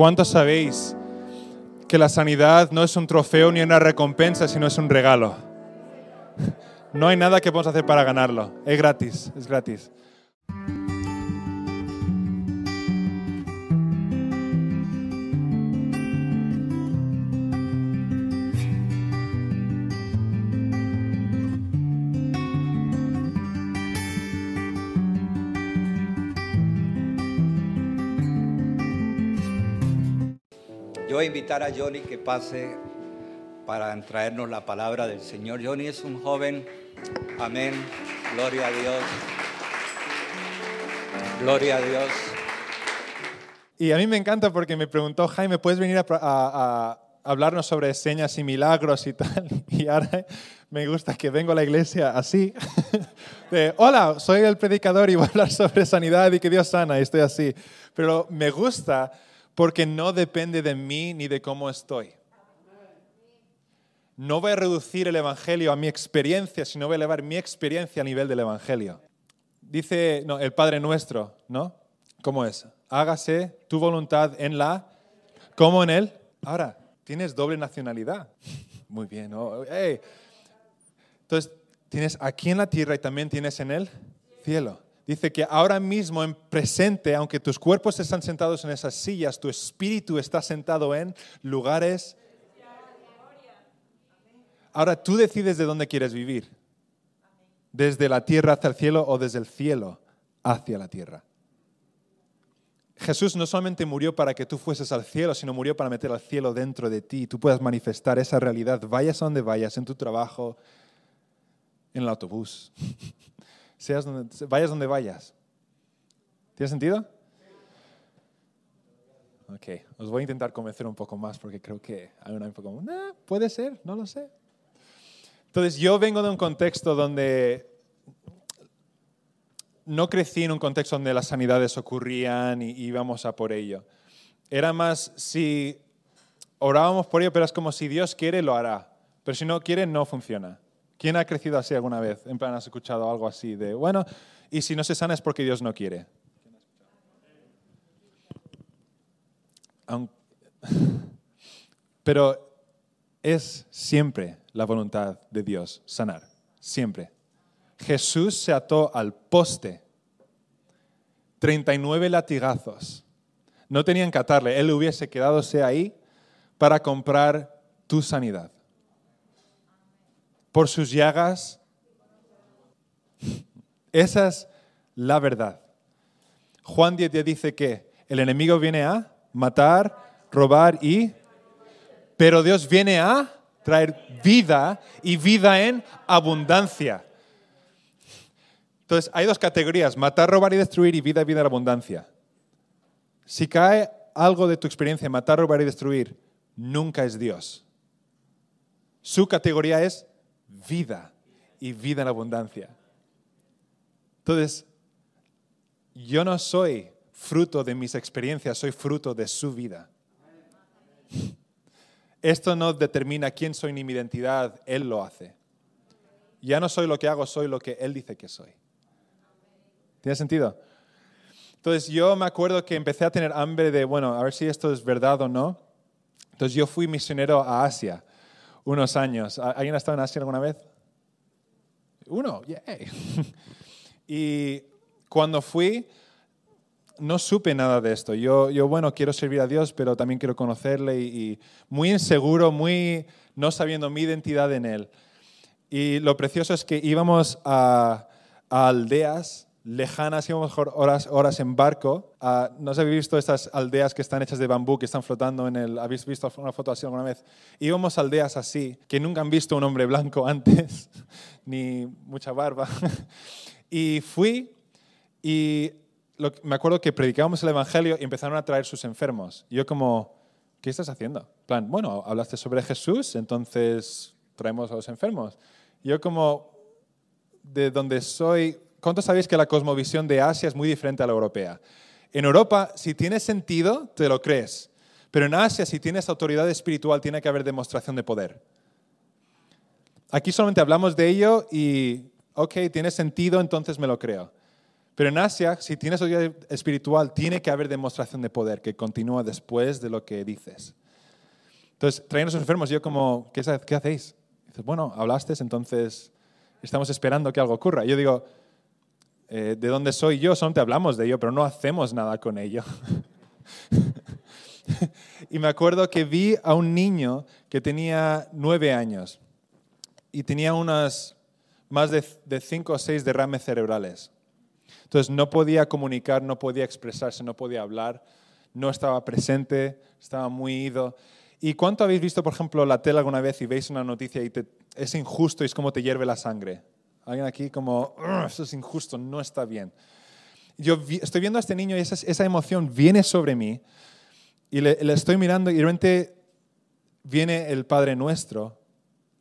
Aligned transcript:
¿Cuántos 0.00 0.28
sabéis 0.28 0.96
que 1.86 1.98
la 1.98 2.08
sanidad 2.08 2.70
no 2.70 2.82
es 2.82 2.96
un 2.96 3.06
trofeo 3.06 3.52
ni 3.52 3.60
una 3.60 3.78
recompensa, 3.78 4.48
sino 4.48 4.66
es 4.66 4.78
un 4.78 4.88
regalo? 4.88 5.34
No 6.94 7.08
hay 7.08 7.18
nada 7.18 7.38
que 7.42 7.52
podamos 7.52 7.66
hacer 7.66 7.84
para 7.84 8.02
ganarlo. 8.02 8.50
Es 8.64 8.78
gratis, 8.78 9.30
es 9.36 9.46
gratis. 9.46 9.92
Invitar 31.30 31.62
a 31.62 31.70
Johnny 31.72 32.00
que 32.00 32.18
pase 32.18 32.76
para 33.64 33.98
traernos 34.04 34.48
la 34.50 34.66
palabra 34.66 35.06
del 35.06 35.20
Señor. 35.20 35.64
Johnny 35.64 35.86
es 35.86 36.02
un 36.02 36.20
joven, 36.24 36.66
amén, 37.38 37.72
gloria 38.34 38.66
a 38.66 38.70
Dios, 38.72 39.02
gloria 41.40 41.76
a 41.76 41.80
Dios. 41.80 42.08
Y 43.78 43.92
a 43.92 43.96
mí 43.96 44.08
me 44.08 44.16
encanta 44.16 44.52
porque 44.52 44.76
me 44.76 44.88
preguntó, 44.88 45.28
Jaime, 45.28 45.58
¿puedes 45.60 45.78
venir 45.78 45.98
a, 45.98 46.04
a- 46.10 46.18
a 46.20 46.98
hablarnos 47.22 47.64
sobre 47.66 47.94
señas 47.94 48.36
y 48.36 48.42
milagros 48.42 49.06
y 49.06 49.12
tal? 49.12 49.46
Y 49.68 49.86
ahora 49.86 50.26
me 50.68 50.88
gusta 50.88 51.14
que 51.14 51.30
vengo 51.30 51.52
a 51.52 51.54
la 51.54 51.62
iglesia 51.62 52.10
así. 52.10 52.52
De, 53.52 53.72
Hola, 53.76 54.16
soy 54.18 54.40
el 54.40 54.58
predicador 54.58 55.08
y 55.10 55.14
voy 55.14 55.26
a 55.26 55.28
hablar 55.28 55.50
sobre 55.52 55.86
sanidad 55.86 56.32
y 56.32 56.40
que 56.40 56.50
Dios 56.50 56.66
sana 56.68 56.98
y 56.98 57.02
estoy 57.02 57.20
así. 57.20 57.54
Pero 57.94 58.26
me 58.30 58.50
gusta 58.50 59.12
porque 59.54 59.86
no 59.86 60.12
depende 60.12 60.62
de 60.62 60.74
mí 60.74 61.14
ni 61.14 61.28
de 61.28 61.40
cómo 61.40 61.68
estoy. 61.68 62.12
No 64.16 64.40
voy 64.40 64.52
a 64.52 64.56
reducir 64.56 65.08
el 65.08 65.16
Evangelio 65.16 65.72
a 65.72 65.76
mi 65.76 65.88
experiencia, 65.88 66.64
sino 66.64 66.86
voy 66.86 66.94
a 66.94 66.96
elevar 66.96 67.22
mi 67.22 67.36
experiencia 67.36 68.02
al 68.02 68.06
nivel 68.06 68.28
del 68.28 68.40
Evangelio. 68.40 69.00
Dice 69.62 70.24
no, 70.26 70.38
el 70.38 70.52
Padre 70.52 70.78
Nuestro, 70.78 71.34
¿no? 71.48 71.74
¿Cómo 72.22 72.44
es? 72.44 72.66
Hágase 72.90 73.56
tu 73.68 73.78
voluntad 73.78 74.38
en 74.38 74.58
la, 74.58 74.86
como 75.56 75.82
en 75.82 75.90
él. 75.90 76.12
Ahora, 76.42 76.76
tienes 77.04 77.34
doble 77.34 77.56
nacionalidad. 77.56 78.28
Muy 78.88 79.06
bien, 79.06 79.30
¿no? 79.30 79.64
Ey. 79.64 80.00
Entonces, 81.22 81.52
tienes 81.88 82.18
aquí 82.20 82.50
en 82.50 82.58
la 82.58 82.68
tierra 82.68 82.94
y 82.94 82.98
también 82.98 83.30
tienes 83.30 83.58
en 83.60 83.70
el 83.70 83.88
cielo. 84.44 84.80
Dice 85.10 85.32
que 85.32 85.44
ahora 85.50 85.80
mismo 85.80 86.22
en 86.22 86.36
presente, 86.36 87.16
aunque 87.16 87.40
tus 87.40 87.58
cuerpos 87.58 87.98
están 87.98 88.22
sentados 88.22 88.64
en 88.64 88.70
esas 88.70 88.94
sillas, 88.94 89.40
tu 89.40 89.48
espíritu 89.48 90.18
está 90.18 90.40
sentado 90.40 90.94
en 90.94 91.16
lugares. 91.42 92.16
Ahora 94.72 95.02
tú 95.02 95.16
decides 95.16 95.58
de 95.58 95.64
dónde 95.64 95.88
quieres 95.88 96.14
vivir. 96.14 96.48
Desde 97.72 98.08
la 98.08 98.24
tierra 98.24 98.52
hacia 98.52 98.68
el 98.68 98.76
cielo 98.76 99.04
o 99.04 99.18
desde 99.18 99.40
el 99.40 99.46
cielo 99.46 99.98
hacia 100.44 100.78
la 100.78 100.86
tierra. 100.86 101.24
Jesús 102.94 103.34
no 103.34 103.48
solamente 103.48 103.84
murió 103.84 104.14
para 104.14 104.32
que 104.32 104.46
tú 104.46 104.58
fueses 104.58 104.92
al 104.92 105.04
cielo, 105.04 105.34
sino 105.34 105.52
murió 105.52 105.76
para 105.76 105.90
meter 105.90 106.12
al 106.12 106.20
cielo 106.20 106.54
dentro 106.54 106.88
de 106.88 107.02
ti. 107.02 107.26
Tú 107.26 107.40
puedas 107.40 107.60
manifestar 107.60 108.20
esa 108.20 108.38
realidad, 108.38 108.80
vayas 108.86 109.20
a 109.20 109.24
donde 109.24 109.40
vayas, 109.40 109.76
en 109.76 109.86
tu 109.86 109.96
trabajo, 109.96 110.56
en 111.94 112.04
el 112.04 112.08
autobús, 112.08 112.70
seas 113.80 114.06
vayas 114.46 114.68
donde 114.68 114.86
vayas. 114.86 115.34
¿Tiene 116.54 116.68
sentido? 116.68 117.08
Ok, 119.48 119.68
os 119.96 120.10
voy 120.10 120.20
a 120.20 120.22
intentar 120.24 120.52
convencer 120.52 120.86
un 120.86 120.94
poco 120.94 121.16
más 121.16 121.38
porque 121.38 121.60
creo 121.60 121.80
que 121.80 122.12
hay 122.20 122.34
una 122.34 122.46
época 122.46 122.68
como, 122.68 122.82
"Nah, 122.82 123.14
puede 123.24 123.48
ser, 123.48 123.80
no 123.82 123.96
lo 123.96 124.06
sé. 124.06 124.28
Entonces 125.46 125.76
yo 125.76 125.98
vengo 125.98 126.22
de 126.22 126.28
un 126.28 126.36
contexto 126.36 126.94
donde 126.94 127.68
no 129.86 130.10
crecí 130.10 130.44
en 130.44 130.52
un 130.52 130.58
contexto 130.58 130.96
donde 130.96 131.14
las 131.14 131.28
sanidades 131.28 131.78
ocurrían 131.78 132.60
y 132.60 132.72
íbamos 132.72 133.24
a 133.24 133.34
por 133.34 133.50
ello. 133.50 133.84
Era 134.50 134.74
más 134.74 135.10
si 135.16 135.80
orábamos 136.58 137.06
por 137.06 137.22
ello, 137.22 137.32
pero 137.32 137.46
es 137.46 137.52
como 137.52 137.72
si 137.72 137.88
Dios 137.88 138.14
quiere, 138.14 138.42
lo 138.42 138.54
hará. 138.54 138.94
Pero 139.24 139.34
si 139.34 139.46
no 139.46 139.58
quiere, 139.60 139.86
no 139.86 140.04
funciona. 140.04 140.60
¿Quién 141.00 141.16
ha 141.16 141.24
crecido 141.24 141.56
así 141.56 141.74
alguna 141.74 141.98
vez? 141.98 142.26
En 142.26 142.38
plan, 142.38 142.52
has 142.52 142.66
escuchado 142.66 143.10
algo 143.10 143.26
así 143.26 143.56
de, 143.56 143.72
bueno, 143.72 144.04
y 144.50 144.60
si 144.60 144.76
no 144.76 144.84
se 144.84 144.94
sana 144.94 145.14
es 145.14 145.22
porque 145.22 145.42
Dios 145.42 145.62
no 145.62 145.72
quiere. 145.72 146.04
Pero 152.04 152.54
es 153.22 153.66
siempre 153.70 154.36
la 154.52 154.66
voluntad 154.66 155.18
de 155.30 155.42
Dios 155.42 155.80
sanar, 155.86 156.22
siempre. 156.60 157.10
Jesús 157.78 158.36
se 158.36 158.52
ató 158.52 158.94
al 158.94 159.14
poste, 159.14 159.82
39 161.38 162.10
latigazos. 162.10 163.06
No 163.70 163.86
tenían 163.86 164.10
que 164.10 164.18
atarle, 164.18 164.60
él 164.60 164.70
hubiese 164.70 165.08
quedadose 165.08 165.62
ahí 165.62 165.94
para 166.58 166.78
comprar 166.78 167.58
tu 167.86 168.02
sanidad. 168.02 168.52
Por 170.52 170.68
sus 170.68 170.90
llagas, 170.90 171.60
esa 173.92 174.28
es 174.28 174.48
la 174.94 175.18
verdad. 175.18 175.60
Juan 176.62 176.96
10 176.96 177.24
dice 177.24 177.54
que 177.54 177.90
el 178.08 178.20
enemigo 178.20 178.58
viene 178.58 178.82
a 178.82 179.12
matar, 179.32 180.26
robar 180.30 180.78
y... 180.82 181.12
Pero 182.16 182.42
Dios 182.42 182.68
viene 182.68 183.00
a 183.00 183.32
traer 183.62 184.20
vida 184.22 184.80
y 185.02 185.16
vida 185.16 185.62
en 185.62 185.82
abundancia. 186.06 187.04
Entonces, 188.82 189.10
hay 189.14 189.24
dos 189.24 189.38
categorías, 189.38 189.96
matar, 189.96 190.28
robar 190.28 190.52
y 190.52 190.56
destruir 190.56 190.94
y 190.94 191.00
vida, 191.00 191.24
vida 191.24 191.40
en 191.40 191.46
abundancia. 191.46 192.06
Si 193.24 193.46
cae 193.46 193.88
algo 194.14 194.48
de 194.48 194.56
tu 194.56 194.66
experiencia, 194.66 195.08
matar, 195.08 195.38
robar 195.38 195.62
y 195.62 195.64
destruir, 195.64 196.18
nunca 196.56 197.04
es 197.04 197.18
Dios. 197.18 197.64
Su 199.00 199.26
categoría 199.26 199.82
es 199.82 200.04
vida 200.68 201.12
y 201.58 201.72
vida 201.72 202.02
en 202.02 202.08
abundancia. 202.08 202.68
Entonces, 204.18 204.64
yo 205.94 206.24
no 206.24 206.38
soy 206.38 206.90
fruto 207.12 207.62
de 207.62 207.74
mis 207.74 207.94
experiencias, 207.94 208.56
soy 208.58 208.72
fruto 208.72 209.14
de 209.14 209.28
su 209.28 209.52
vida. 209.52 209.88
Esto 212.22 212.54
no 212.54 212.72
determina 212.72 213.30
quién 213.30 213.54
soy 213.54 213.72
ni 213.72 213.84
mi 213.84 213.92
identidad, 213.92 214.60
Él 214.66 214.88
lo 214.88 215.02
hace. 215.02 215.34
Ya 216.42 216.60
no 216.60 216.68
soy 216.68 216.86
lo 216.86 216.98
que 216.98 217.08
hago, 217.08 217.26
soy 217.26 217.48
lo 217.48 217.58
que 217.58 217.72
Él 217.80 217.94
dice 217.94 218.16
que 218.16 218.28
soy. 218.28 218.50
¿Tiene 220.00 220.16
sentido? 220.16 220.58
Entonces 221.56 221.88
yo 221.88 222.16
me 222.16 222.24
acuerdo 222.24 222.64
que 222.64 222.74
empecé 222.74 223.04
a 223.04 223.10
tener 223.10 223.32
hambre 223.32 223.70
de, 223.70 223.84
bueno, 223.84 224.14
a 224.14 224.22
ver 224.22 224.32
si 224.32 224.46
esto 224.46 224.72
es 224.72 224.82
verdad 224.82 225.20
o 225.20 225.28
no. 225.28 225.58
Entonces 226.32 226.54
yo 226.54 226.66
fui 226.66 226.86
misionero 226.86 227.42
a 227.42 227.64
Asia 227.64 228.02
unos 228.64 228.96
años. 228.96 229.38
¿Alguien 229.38 229.74
ha 229.74 229.78
estado 229.78 229.96
en 229.96 230.04
Asia 230.04 230.20
alguna 230.20 230.38
vez? 230.38 230.56
Uno, 232.06 232.42
yay. 232.44 232.86
Y 234.12 234.64
cuando 235.08 235.40
fui, 235.40 235.86
no 236.98 237.16
supe 237.20 237.54
nada 237.54 237.80
de 237.80 237.92
esto. 237.92 238.12
Yo, 238.12 238.50
yo, 238.50 238.66
bueno, 238.66 238.92
quiero 238.92 239.12
servir 239.12 239.40
a 239.40 239.46
Dios, 239.46 239.72
pero 239.72 239.94
también 239.94 240.18
quiero 240.18 240.34
conocerle 240.34 241.00
y, 241.00 241.06
y 241.06 241.40
muy 241.68 241.92
inseguro, 241.92 242.50
muy 242.50 243.06
no 243.36 243.52
sabiendo 243.52 243.88
mi 243.88 244.00
identidad 244.00 244.52
en 244.52 244.66
Él. 244.66 244.90
Y 245.70 246.00
lo 246.00 246.16
precioso 246.16 246.52
es 246.52 246.64
que 246.64 246.80
íbamos 246.82 247.38
a, 247.44 248.08
a 248.48 248.68
aldeas 248.68 249.46
lejanas, 249.64 250.28
íbamos 250.28 250.52
horas, 250.56 251.06
horas 251.10 251.40
en 251.40 251.54
barco. 251.54 252.14
Uh, 252.20 252.46
¿No 252.58 252.70
os 252.70 252.78
habéis 252.78 252.96
visto 252.96 253.18
estas 253.18 253.50
aldeas 253.52 253.94
que 253.94 254.02
están 254.02 254.22
hechas 254.22 254.38
de 254.38 254.46
bambú, 254.46 254.78
que 254.78 254.86
están 254.86 255.02
flotando 255.02 255.46
en 255.48 255.56
el... 255.56 255.78
¿Habéis 255.78 256.06
visto 256.06 256.32
una 256.38 256.52
foto 256.52 256.70
así 256.70 256.86
alguna 256.86 257.02
vez? 257.02 257.24
Íbamos 257.58 257.98
a 257.98 258.00
aldeas 258.00 258.36
así, 258.36 258.78
que 258.88 258.98
nunca 259.00 259.20
han 259.20 259.30
visto 259.30 259.56
un 259.56 259.64
hombre 259.64 259.86
blanco 259.86 260.26
antes, 260.26 260.88
ni 261.44 261.86
mucha 262.06 262.32
barba. 262.32 262.68
y 263.70 264.00
fui 264.00 264.50
y 265.22 265.72
lo, 266.16 266.32
me 266.42 266.54
acuerdo 266.54 266.80
que 266.80 266.92
predicábamos 266.92 267.42
el 267.42 267.50
Evangelio 267.50 267.96
y 267.98 268.04
empezaron 268.04 268.36
a 268.36 268.44
traer 268.44 268.64
sus 268.64 268.84
enfermos. 268.84 269.46
Y 269.50 269.56
yo 269.56 269.66
como, 269.66 270.14
¿qué 270.60 270.70
estás 270.70 270.88
haciendo? 270.88 271.20
En 271.20 271.46
plan, 271.46 271.70
bueno, 271.70 272.02
hablaste 272.06 272.36
sobre 272.36 272.62
Jesús, 272.62 273.14
entonces 273.14 274.14
traemos 274.36 274.70
a 274.70 274.74
los 274.74 274.88
enfermos. 274.88 275.38
Y 275.82 275.88
yo 275.90 276.00
como, 276.00 276.50
de 277.42 277.70
donde 277.70 278.00
soy, 278.00 278.58
¿cuántos 278.80 279.04
sabéis 279.04 279.28
que 279.28 279.36
la 279.36 279.46
cosmovisión 279.46 280.08
de 280.08 280.20
Asia 280.20 280.48
es 280.48 280.54
muy 280.54 280.68
diferente 280.68 281.02
a 281.02 281.06
la 281.06 281.12
europea? 281.12 281.60
En 282.12 282.24
Europa, 282.24 282.72
si 282.74 282.94
tiene 282.94 283.20
sentido, 283.20 283.88
te 283.94 284.08
lo 284.08 284.20
crees. 284.20 284.70
Pero 285.10 285.26
en 285.26 285.34
Asia, 285.34 285.66
si 285.66 285.80
tienes 285.80 286.08
autoridad 286.08 286.48
espiritual, 286.48 287.00
tiene 287.00 287.20
que 287.20 287.28
haber 287.28 287.44
demostración 287.44 287.96
de 287.96 288.02
poder. 288.02 288.42
Aquí 290.10 290.32
solamente 290.32 290.60
hablamos 290.60 290.96
de 290.96 291.08
ello 291.08 291.46
y, 291.50 292.04
ok, 292.34 292.54
tiene 292.72 292.90
sentido, 292.90 293.40
entonces 293.40 293.78
me 293.78 293.86
lo 293.86 293.98
creo. 293.98 294.32
Pero 294.94 295.08
en 295.08 295.18
Asia, 295.18 295.56
si 295.60 295.76
tienes 295.76 296.02
autoridad 296.02 296.34
espiritual, 296.48 297.14
tiene 297.14 297.40
que 297.40 297.50
haber 297.50 297.68
demostración 297.68 298.20
de 298.22 298.30
poder 298.30 298.60
que 298.60 298.74
continúa 298.74 299.22
después 299.22 299.80
de 299.80 299.88
lo 299.88 300.04
que 300.04 300.24
dices. 300.24 300.74
Entonces, 301.72 302.06
traen 302.08 302.26
los 302.26 302.34
enfermos, 302.34 302.68
yo 302.68 302.82
como, 302.82 303.30
¿qué, 303.32 303.42
qué 303.66 303.74
hacéis? 303.74 304.14
Dices, 304.48 304.64
bueno, 304.64 304.92
hablaste, 304.96 305.32
entonces 305.40 306.12
estamos 306.60 306.90
esperando 306.90 307.32
que 307.32 307.40
algo 307.40 307.54
ocurra. 307.54 307.84
Yo 307.84 307.96
digo, 307.96 308.24
eh, 309.30 309.56
¿de 309.56 309.68
dónde 309.68 309.92
soy 309.92 310.18
yo? 310.18 310.34
Solo 310.34 310.52
te 310.52 310.60
hablamos 310.60 310.96
de 310.96 311.06
ello, 311.06 311.20
pero 311.20 311.30
no 311.30 311.44
hacemos 311.44 311.94
nada 311.94 312.18
con 312.18 312.36
ello. 312.36 312.64
y 315.30 315.38
me 315.38 315.46
acuerdo 315.46 315.88
que 315.88 316.04
vi 316.04 316.34
a 316.42 316.54
un 316.54 316.74
niño 316.74 317.24
que 317.48 317.60
tenía 317.60 318.28
nueve 318.32 318.72
años 318.72 319.20
y 320.10 320.24
tenía 320.24 320.52
unas 320.52 321.16
más 321.68 321.92
de, 321.92 322.40
cinco 322.40 322.72
o 322.72 322.78
seis 322.78 323.04
derrames 323.04 323.44
cerebrales. 323.44 324.10
Entonces 324.82 325.10
no 325.10 325.30
podía 325.30 325.68
comunicar, 325.68 326.22
no 326.22 326.36
podía 326.36 326.64
expresarse, 326.64 327.22
no 327.22 327.36
podía 327.36 327.62
hablar, 327.62 328.04
no 328.52 328.68
estaba 328.68 329.04
presente, 329.04 329.80
estaba 330.00 330.28
muy 330.28 330.54
ido. 330.54 330.96
¿Y 331.40 331.54
cuánto 331.54 331.84
habéis 331.84 332.00
visto, 332.00 332.24
por 332.24 332.32
ejemplo, 332.32 332.66
la 332.66 332.82
tele 332.82 332.98
alguna 332.98 333.20
vez 333.20 333.40
y 333.40 333.46
veis 333.46 333.70
una 333.70 333.84
noticia 333.84 334.24
y 334.24 334.32
es 334.74 334.94
injusto 334.96 335.44
y 335.44 335.46
es 335.46 335.54
como 335.54 335.72
te 335.72 335.84
hierve 335.84 336.04
la 336.04 336.16
sangre? 336.16 336.62
Alguien 337.10 337.26
aquí 337.26 337.50
como, 337.50 337.96
eso 338.24 338.44
es 338.44 338.52
injusto, 338.52 338.96
no 338.96 339.20
está 339.20 339.44
bien. 339.44 339.72
Yo 340.56 340.80
estoy 341.02 341.20
viendo 341.20 341.38
a 341.38 341.40
este 341.40 341.56
niño 341.56 341.76
y 341.76 341.80
esa, 341.80 342.24
emoción 342.24 342.72
viene 342.72 343.02
sobre 343.02 343.34
mí 343.34 343.60
y 344.48 344.60
le, 344.60 344.78
le, 344.80 344.92
estoy 344.92 345.16
mirando 345.16 345.50
y 345.50 345.54
de 345.54 345.62
repente 345.62 346.14
viene 347.02 347.50
el 347.50 347.66
Padre 347.66 347.96
Nuestro 347.96 348.60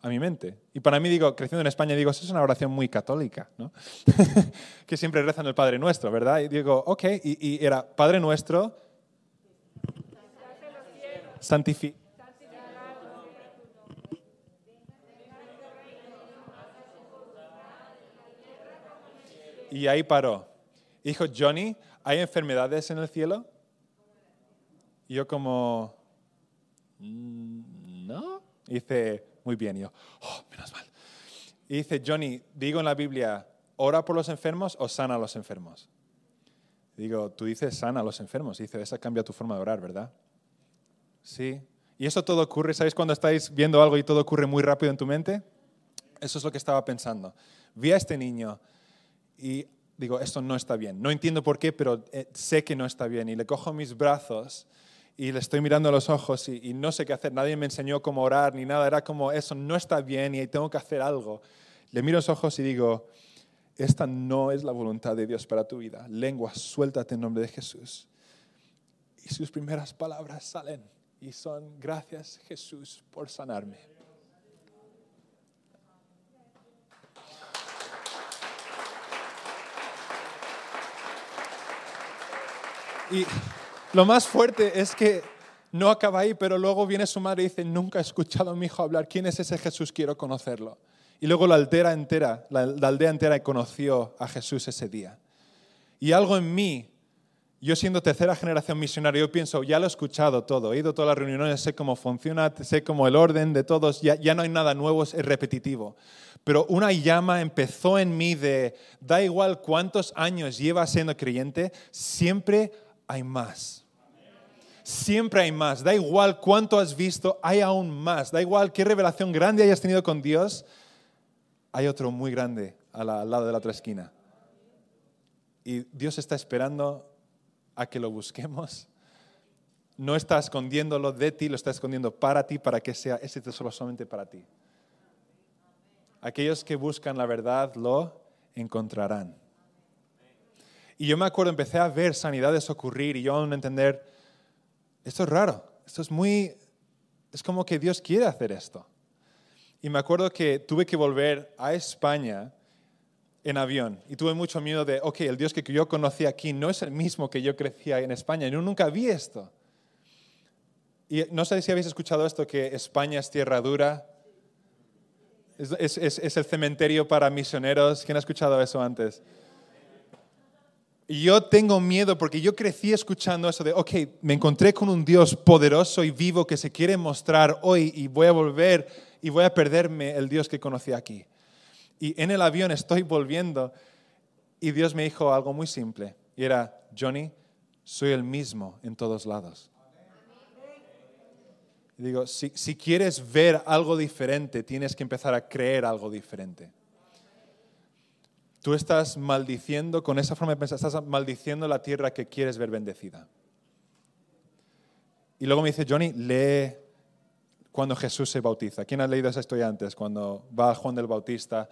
a 0.03 0.07
mi 0.07 0.19
mente. 0.19 0.55
Y 0.71 0.81
para 0.81 0.99
mí, 0.99 1.09
digo, 1.09 1.35
creciendo 1.35 1.61
en 1.61 1.67
España, 1.67 1.95
digo, 1.95 2.11
eso 2.11 2.23
es 2.23 2.29
una 2.29 2.43
oración 2.43 2.69
muy 2.69 2.89
católica, 2.89 3.49
¿no? 3.57 3.73
que 4.85 4.95
siempre 4.95 5.23
rezan 5.23 5.47
el 5.47 5.55
Padre 5.55 5.79
Nuestro, 5.79 6.11
¿verdad? 6.11 6.41
Y 6.41 6.47
digo, 6.47 6.83
ok, 6.85 7.05
y, 7.23 7.55
y 7.55 7.65
era 7.65 7.95
Padre 7.95 8.19
Nuestro, 8.19 8.83
santificado 11.39 11.98
Y 19.71 19.87
ahí 19.87 20.03
paró. 20.03 20.47
Dijo, 21.03 21.25
Johnny, 21.35 21.75
¿hay 22.03 22.19
enfermedades 22.19 22.89
en 22.91 22.97
el 22.99 23.07
cielo? 23.07 23.45
Y 25.07 25.15
yo 25.15 25.27
como, 25.27 25.95
mm, 26.99 28.07
no. 28.07 28.41
Dice, 28.67 29.25
muy 29.43 29.55
bien. 29.55 29.77
Y 29.77 29.81
yo, 29.81 29.91
oh, 30.21 30.43
menos 30.51 30.71
mal. 30.73 30.85
Y 31.67 31.77
dice, 31.77 32.01
Johnny, 32.05 32.41
digo 32.53 32.79
en 32.79 32.85
la 32.85 32.95
Biblia, 32.95 33.47
¿ora 33.75 34.03
por 34.03 34.15
los 34.15 34.29
enfermos 34.29 34.75
o 34.79 34.87
sana 34.87 35.15
a 35.15 35.17
los 35.17 35.35
enfermos? 35.35 35.89
Digo, 36.97 37.31
tú 37.31 37.45
dices 37.45 37.77
sana 37.77 38.01
a 38.01 38.03
los 38.03 38.19
enfermos. 38.19 38.59
Y 38.59 38.63
dice, 38.63 38.81
esa 38.81 38.97
cambia 38.97 39.23
tu 39.23 39.33
forma 39.33 39.55
de 39.55 39.61
orar, 39.61 39.79
¿verdad? 39.79 40.11
Sí. 41.21 41.61
Y 41.97 42.05
eso 42.05 42.23
todo 42.23 42.41
ocurre, 42.41 42.73
¿sabéis 42.73 42.95
cuando 42.95 43.13
estáis 43.13 43.53
viendo 43.53 43.81
algo 43.81 43.97
y 43.97 44.03
todo 44.03 44.21
ocurre 44.21 44.45
muy 44.45 44.63
rápido 44.63 44.91
en 44.91 44.97
tu 44.97 45.05
mente? 45.05 45.41
Eso 46.19 46.37
es 46.37 46.43
lo 46.43 46.51
que 46.51 46.57
estaba 46.57 46.83
pensando. 46.83 47.33
Vi 47.75 47.91
a 47.91 47.97
este 47.97 48.17
niño 48.17 48.59
y 49.39 49.67
digo, 49.97 50.19
esto 50.19 50.41
no 50.41 50.55
está 50.55 50.75
bien. 50.75 51.01
No 51.01 51.11
entiendo 51.11 51.43
por 51.43 51.59
qué, 51.59 51.71
pero 51.71 52.03
eh, 52.11 52.27
sé 52.33 52.63
que 52.63 52.75
no 52.75 52.85
está 52.85 53.07
bien. 53.07 53.29
Y 53.29 53.35
le 53.35 53.45
cojo 53.45 53.73
mis 53.73 53.95
brazos 53.95 54.67
y 55.17 55.31
le 55.31 55.39
estoy 55.39 55.61
mirando 55.61 55.89
a 55.89 55.91
los 55.91 56.09
ojos 56.09 56.47
y, 56.47 56.73
no 56.73 56.91
sé 56.91 57.05
qué 57.05 57.13
hacer. 57.13 57.33
Nadie 57.33 57.57
me 57.57 57.65
enseñó 57.65 58.01
cómo 58.01 58.23
orar 58.23 58.55
ni 58.55 58.65
nada. 58.65 58.87
Era 58.87 59.03
como, 59.03 59.31
eso 59.31 59.55
no 59.55 59.75
está 59.75 60.01
bien 60.01 60.35
y 60.35 60.47
tengo 60.47 60.69
que 60.69 60.77
hacer 60.77 61.01
algo. 61.01 61.41
Le 61.91 62.01
miro 62.01 62.17
los 62.17 62.29
ojos 62.29 62.57
y 62.59 62.63
digo, 62.63 63.07
esta 63.77 64.07
no 64.07 64.51
es 64.51 64.63
la 64.63 64.71
voluntad 64.71 65.15
de 65.15 65.27
Dios 65.27 65.45
para 65.45 65.65
tu 65.65 65.79
vida. 65.79 66.07
Lengua, 66.09 66.53
suéltate 66.53 67.15
en 67.15 67.21
nombre 67.21 67.43
de 67.43 67.49
Jesús. 67.49 68.07
Y 69.25 69.33
sus 69.33 69.51
primeras 69.51 69.93
palabras 69.93 70.45
salen 70.45 70.81
y 71.19 71.33
son, 71.33 71.79
gracias 71.79 72.39
Jesús 72.47 73.03
por 73.11 73.29
sanarme. 73.29 73.98
Y 83.11 83.25
lo 83.93 84.05
más 84.05 84.27
fuerte 84.27 84.79
es 84.79 84.93
que 84.93 85.23
no 85.71 85.89
acaba 85.89 86.19
ahí, 86.19 86.33
pero 86.33 86.57
luego 86.57 86.85
viene 86.85 87.07
su 87.07 87.19
madre 87.19 87.43
y 87.43 87.49
dice, 87.49 87.63
nunca 87.63 87.99
he 87.99 88.01
escuchado 88.01 88.51
a 88.51 88.55
mi 88.55 88.67
hijo 88.67 88.83
hablar, 88.83 89.07
¿quién 89.07 89.25
es 89.25 89.39
ese 89.39 89.57
Jesús? 89.57 89.91
Quiero 89.91 90.17
conocerlo. 90.17 90.77
Y 91.19 91.27
luego 91.27 91.47
la 91.47 91.55
aldea 91.55 91.91
entera, 91.91 92.45
la, 92.49 92.61
aldea 92.87 93.09
entera 93.09 93.41
conoció 93.41 94.15
a 94.19 94.27
Jesús 94.27 94.67
ese 94.67 94.87
día. 94.87 95.17
Y 95.99 96.11
algo 96.13 96.37
en 96.37 96.53
mí, 96.53 96.89
yo 97.59 97.75
siendo 97.75 98.01
tercera 98.01 98.35
generación 98.35 98.79
misionaria, 98.79 99.19
yo 99.19 99.31
pienso, 99.31 99.63
ya 99.63 99.79
lo 99.79 99.85
he 99.85 99.87
escuchado 99.87 100.43
todo, 100.43 100.73
he 100.73 100.77
ido 100.77 100.91
a 100.91 100.93
todas 100.93 101.09
las 101.09 101.17
reuniones, 101.17 101.59
sé 101.59 101.75
cómo 101.75 101.95
funciona, 101.95 102.53
sé 102.61 102.83
cómo 102.83 103.07
el 103.07 103.17
orden 103.17 103.51
de 103.53 103.63
todos, 103.63 104.01
ya, 104.01 104.15
ya 104.15 104.33
no 104.33 104.43
hay 104.43 104.49
nada 104.49 104.73
nuevo, 104.75 105.03
es 105.03 105.13
repetitivo. 105.13 105.97
Pero 106.43 106.65
una 106.69 106.91
llama 106.93 107.41
empezó 107.41 107.99
en 107.99 108.15
mí 108.15 108.35
de, 108.35 108.75
da 109.01 109.21
igual 109.21 109.59
cuántos 109.59 110.13
años 110.15 110.57
llevas 110.57 110.91
siendo 110.91 111.17
creyente, 111.17 111.73
siempre 111.91 112.71
hay 113.09 113.23
más. 113.23 113.83
Siempre 114.83 115.41
hay 115.41 115.51
más. 115.51 115.83
Da 115.83 115.93
igual 115.93 116.39
cuánto 116.39 116.79
has 116.79 116.95
visto, 116.95 117.39
hay 117.41 117.59
aún 117.59 117.89
más. 117.89 118.31
Da 118.31 118.39
igual 118.39 118.71
qué 118.71 118.85
revelación 118.85 119.31
grande 119.31 119.63
hayas 119.63 119.81
tenido 119.81 120.01
con 120.03 120.21
Dios, 120.21 120.63
hay 121.71 121.87
otro 121.87 122.11
muy 122.11 122.31
grande 122.31 122.77
al 122.93 123.07
lado 123.07 123.45
de 123.45 123.51
la 123.51 123.57
otra 123.57 123.71
esquina. 123.71 124.13
Y 125.63 125.81
Dios 125.91 126.17
está 126.19 126.35
esperando 126.35 127.11
a 127.75 127.87
que 127.87 127.99
lo 127.99 128.11
busquemos. 128.11 128.87
No 129.97 130.15
está 130.15 130.39
escondiéndolo 130.39 131.11
de 131.11 131.31
ti, 131.31 131.49
lo 131.49 131.55
está 131.55 131.71
escondiendo 131.71 132.11
para 132.11 132.45
ti, 132.45 132.57
para 132.57 132.79
que 132.79 132.93
sea 132.93 133.15
ese 133.17 133.41
tesoro 133.41 133.71
solamente 133.71 134.05
para 134.05 134.25
ti. 134.25 134.45
Aquellos 136.21 136.63
que 136.63 136.75
buscan 136.75 137.17
la 137.17 137.25
verdad 137.25 137.73
lo 137.75 138.21
encontrarán. 138.55 139.35
Y 141.01 141.07
yo 141.07 141.15
me 141.15 141.25
acuerdo, 141.25 141.49
empecé 141.49 141.77
a 141.77 141.87
ver 141.87 142.13
sanidades 142.13 142.69
ocurrir 142.69 143.15
y 143.15 143.21
yo 143.21 143.33
a 143.33 143.53
entender, 143.53 144.05
esto 145.05 145.23
es 145.23 145.29
raro, 145.29 145.63
esto 145.87 146.01
es 146.01 146.11
muy, 146.11 146.53
es 147.31 147.41
como 147.41 147.65
que 147.65 147.79
Dios 147.79 148.01
quiere 148.01 148.25
hacer 148.25 148.51
esto. 148.51 148.85
Y 149.81 149.89
me 149.89 149.97
acuerdo 149.97 150.29
que 150.29 150.59
tuve 150.59 150.85
que 150.85 150.97
volver 150.97 151.55
a 151.57 151.73
España 151.73 152.53
en 153.45 153.55
avión 153.55 154.03
y 154.09 154.17
tuve 154.17 154.33
mucho 154.33 154.59
miedo 154.59 154.83
de, 154.83 154.99
ok, 155.01 155.21
el 155.21 155.37
Dios 155.37 155.53
que 155.53 155.63
yo 155.63 155.87
conocí 155.87 156.25
aquí 156.25 156.51
no 156.51 156.69
es 156.69 156.81
el 156.81 156.91
mismo 156.91 157.29
que 157.29 157.41
yo 157.41 157.55
crecía 157.55 157.99
en 157.99 158.11
España. 158.11 158.49
Yo 158.49 158.61
nunca 158.61 158.89
vi 158.89 159.07
esto. 159.07 159.49
Y 161.07 161.23
no 161.31 161.45
sé 161.45 161.61
si 161.61 161.71
habéis 161.71 161.87
escuchado 161.87 162.25
esto, 162.25 162.45
que 162.45 162.75
España 162.75 163.21
es 163.21 163.31
tierra 163.31 163.61
dura. 163.61 164.05
Es, 165.57 165.97
es 165.97 166.35
el 166.35 166.43
cementerio 166.43 167.07
para 167.07 167.29
misioneros. 167.29 168.03
¿Quién 168.03 168.17
ha 168.17 168.19
escuchado 168.19 168.61
eso 168.61 168.81
antes? 168.81 169.23
Yo 171.11 171.41
tengo 171.41 171.79
miedo 171.79 172.15
porque 172.19 172.39
yo 172.39 172.55
crecí 172.55 172.93
escuchando 172.93 173.49
eso 173.49 173.63
de, 173.63 173.73
ok, 173.73 173.91
me 174.21 174.35
encontré 174.35 174.75
con 174.75 174.89
un 174.89 175.03
Dios 175.03 175.35
poderoso 175.35 176.03
y 176.03 176.11
vivo 176.11 176.45
que 176.45 176.55
se 176.55 176.71
quiere 176.71 176.97
mostrar 176.97 177.57
hoy 177.63 177.91
y 177.95 178.07
voy 178.07 178.27
a 178.27 178.31
volver 178.31 178.87
y 179.19 179.31
voy 179.31 179.43
a 179.43 179.51
perderme 179.51 180.11
el 180.11 180.29
Dios 180.29 180.47
que 180.47 180.59
conocí 180.59 180.93
aquí. 180.93 181.25
Y 181.99 182.21
en 182.21 182.29
el 182.29 182.43
avión 182.43 182.69
estoy 182.69 183.01
volviendo 183.01 183.73
y 184.59 184.69
Dios 184.69 184.93
me 184.93 185.03
dijo 185.03 185.33
algo 185.33 185.51
muy 185.51 185.65
simple. 185.65 186.15
Y 186.35 186.43
era, 186.43 186.79
Johnny, 186.97 187.31
soy 187.83 188.11
el 188.11 188.23
mismo 188.23 188.77
en 188.83 188.95
todos 188.95 189.25
lados. 189.25 189.71
Y 191.97 192.03
digo, 192.03 192.27
si, 192.27 192.51
si 192.53 192.75
quieres 192.75 193.31
ver 193.33 193.63
algo 193.65 193.97
diferente, 193.97 194.61
tienes 194.61 194.95
que 194.95 195.01
empezar 195.01 195.33
a 195.33 195.49
creer 195.49 195.85
algo 195.85 196.11
diferente. 196.11 196.69
Tú 198.61 198.73
estás 198.73 199.17
maldiciendo, 199.17 200.03
con 200.03 200.19
esa 200.19 200.35
forma 200.35 200.53
de 200.53 200.57
pensar, 200.57 200.75
estás 200.75 201.05
maldiciendo 201.05 201.67
la 201.67 201.81
tierra 201.81 202.11
que 202.11 202.27
quieres 202.27 202.57
ver 202.57 202.69
bendecida. 202.69 203.27
Y 205.39 205.45
luego 205.45 205.61
me 205.61 205.69
dice, 205.69 205.85
Johnny, 205.87 206.11
lee 206.13 206.75
cuando 207.71 207.95
Jesús 207.95 208.29
se 208.29 208.41
bautiza. 208.41 208.83
¿Quién 208.83 208.99
ha 208.99 209.07
leído 209.07 209.29
esa 209.29 209.39
historia 209.39 209.67
antes? 209.67 209.95
Cuando 209.95 210.45
va 210.57 210.75
Juan 210.75 210.95
del 210.95 211.07
Bautista, 211.07 211.69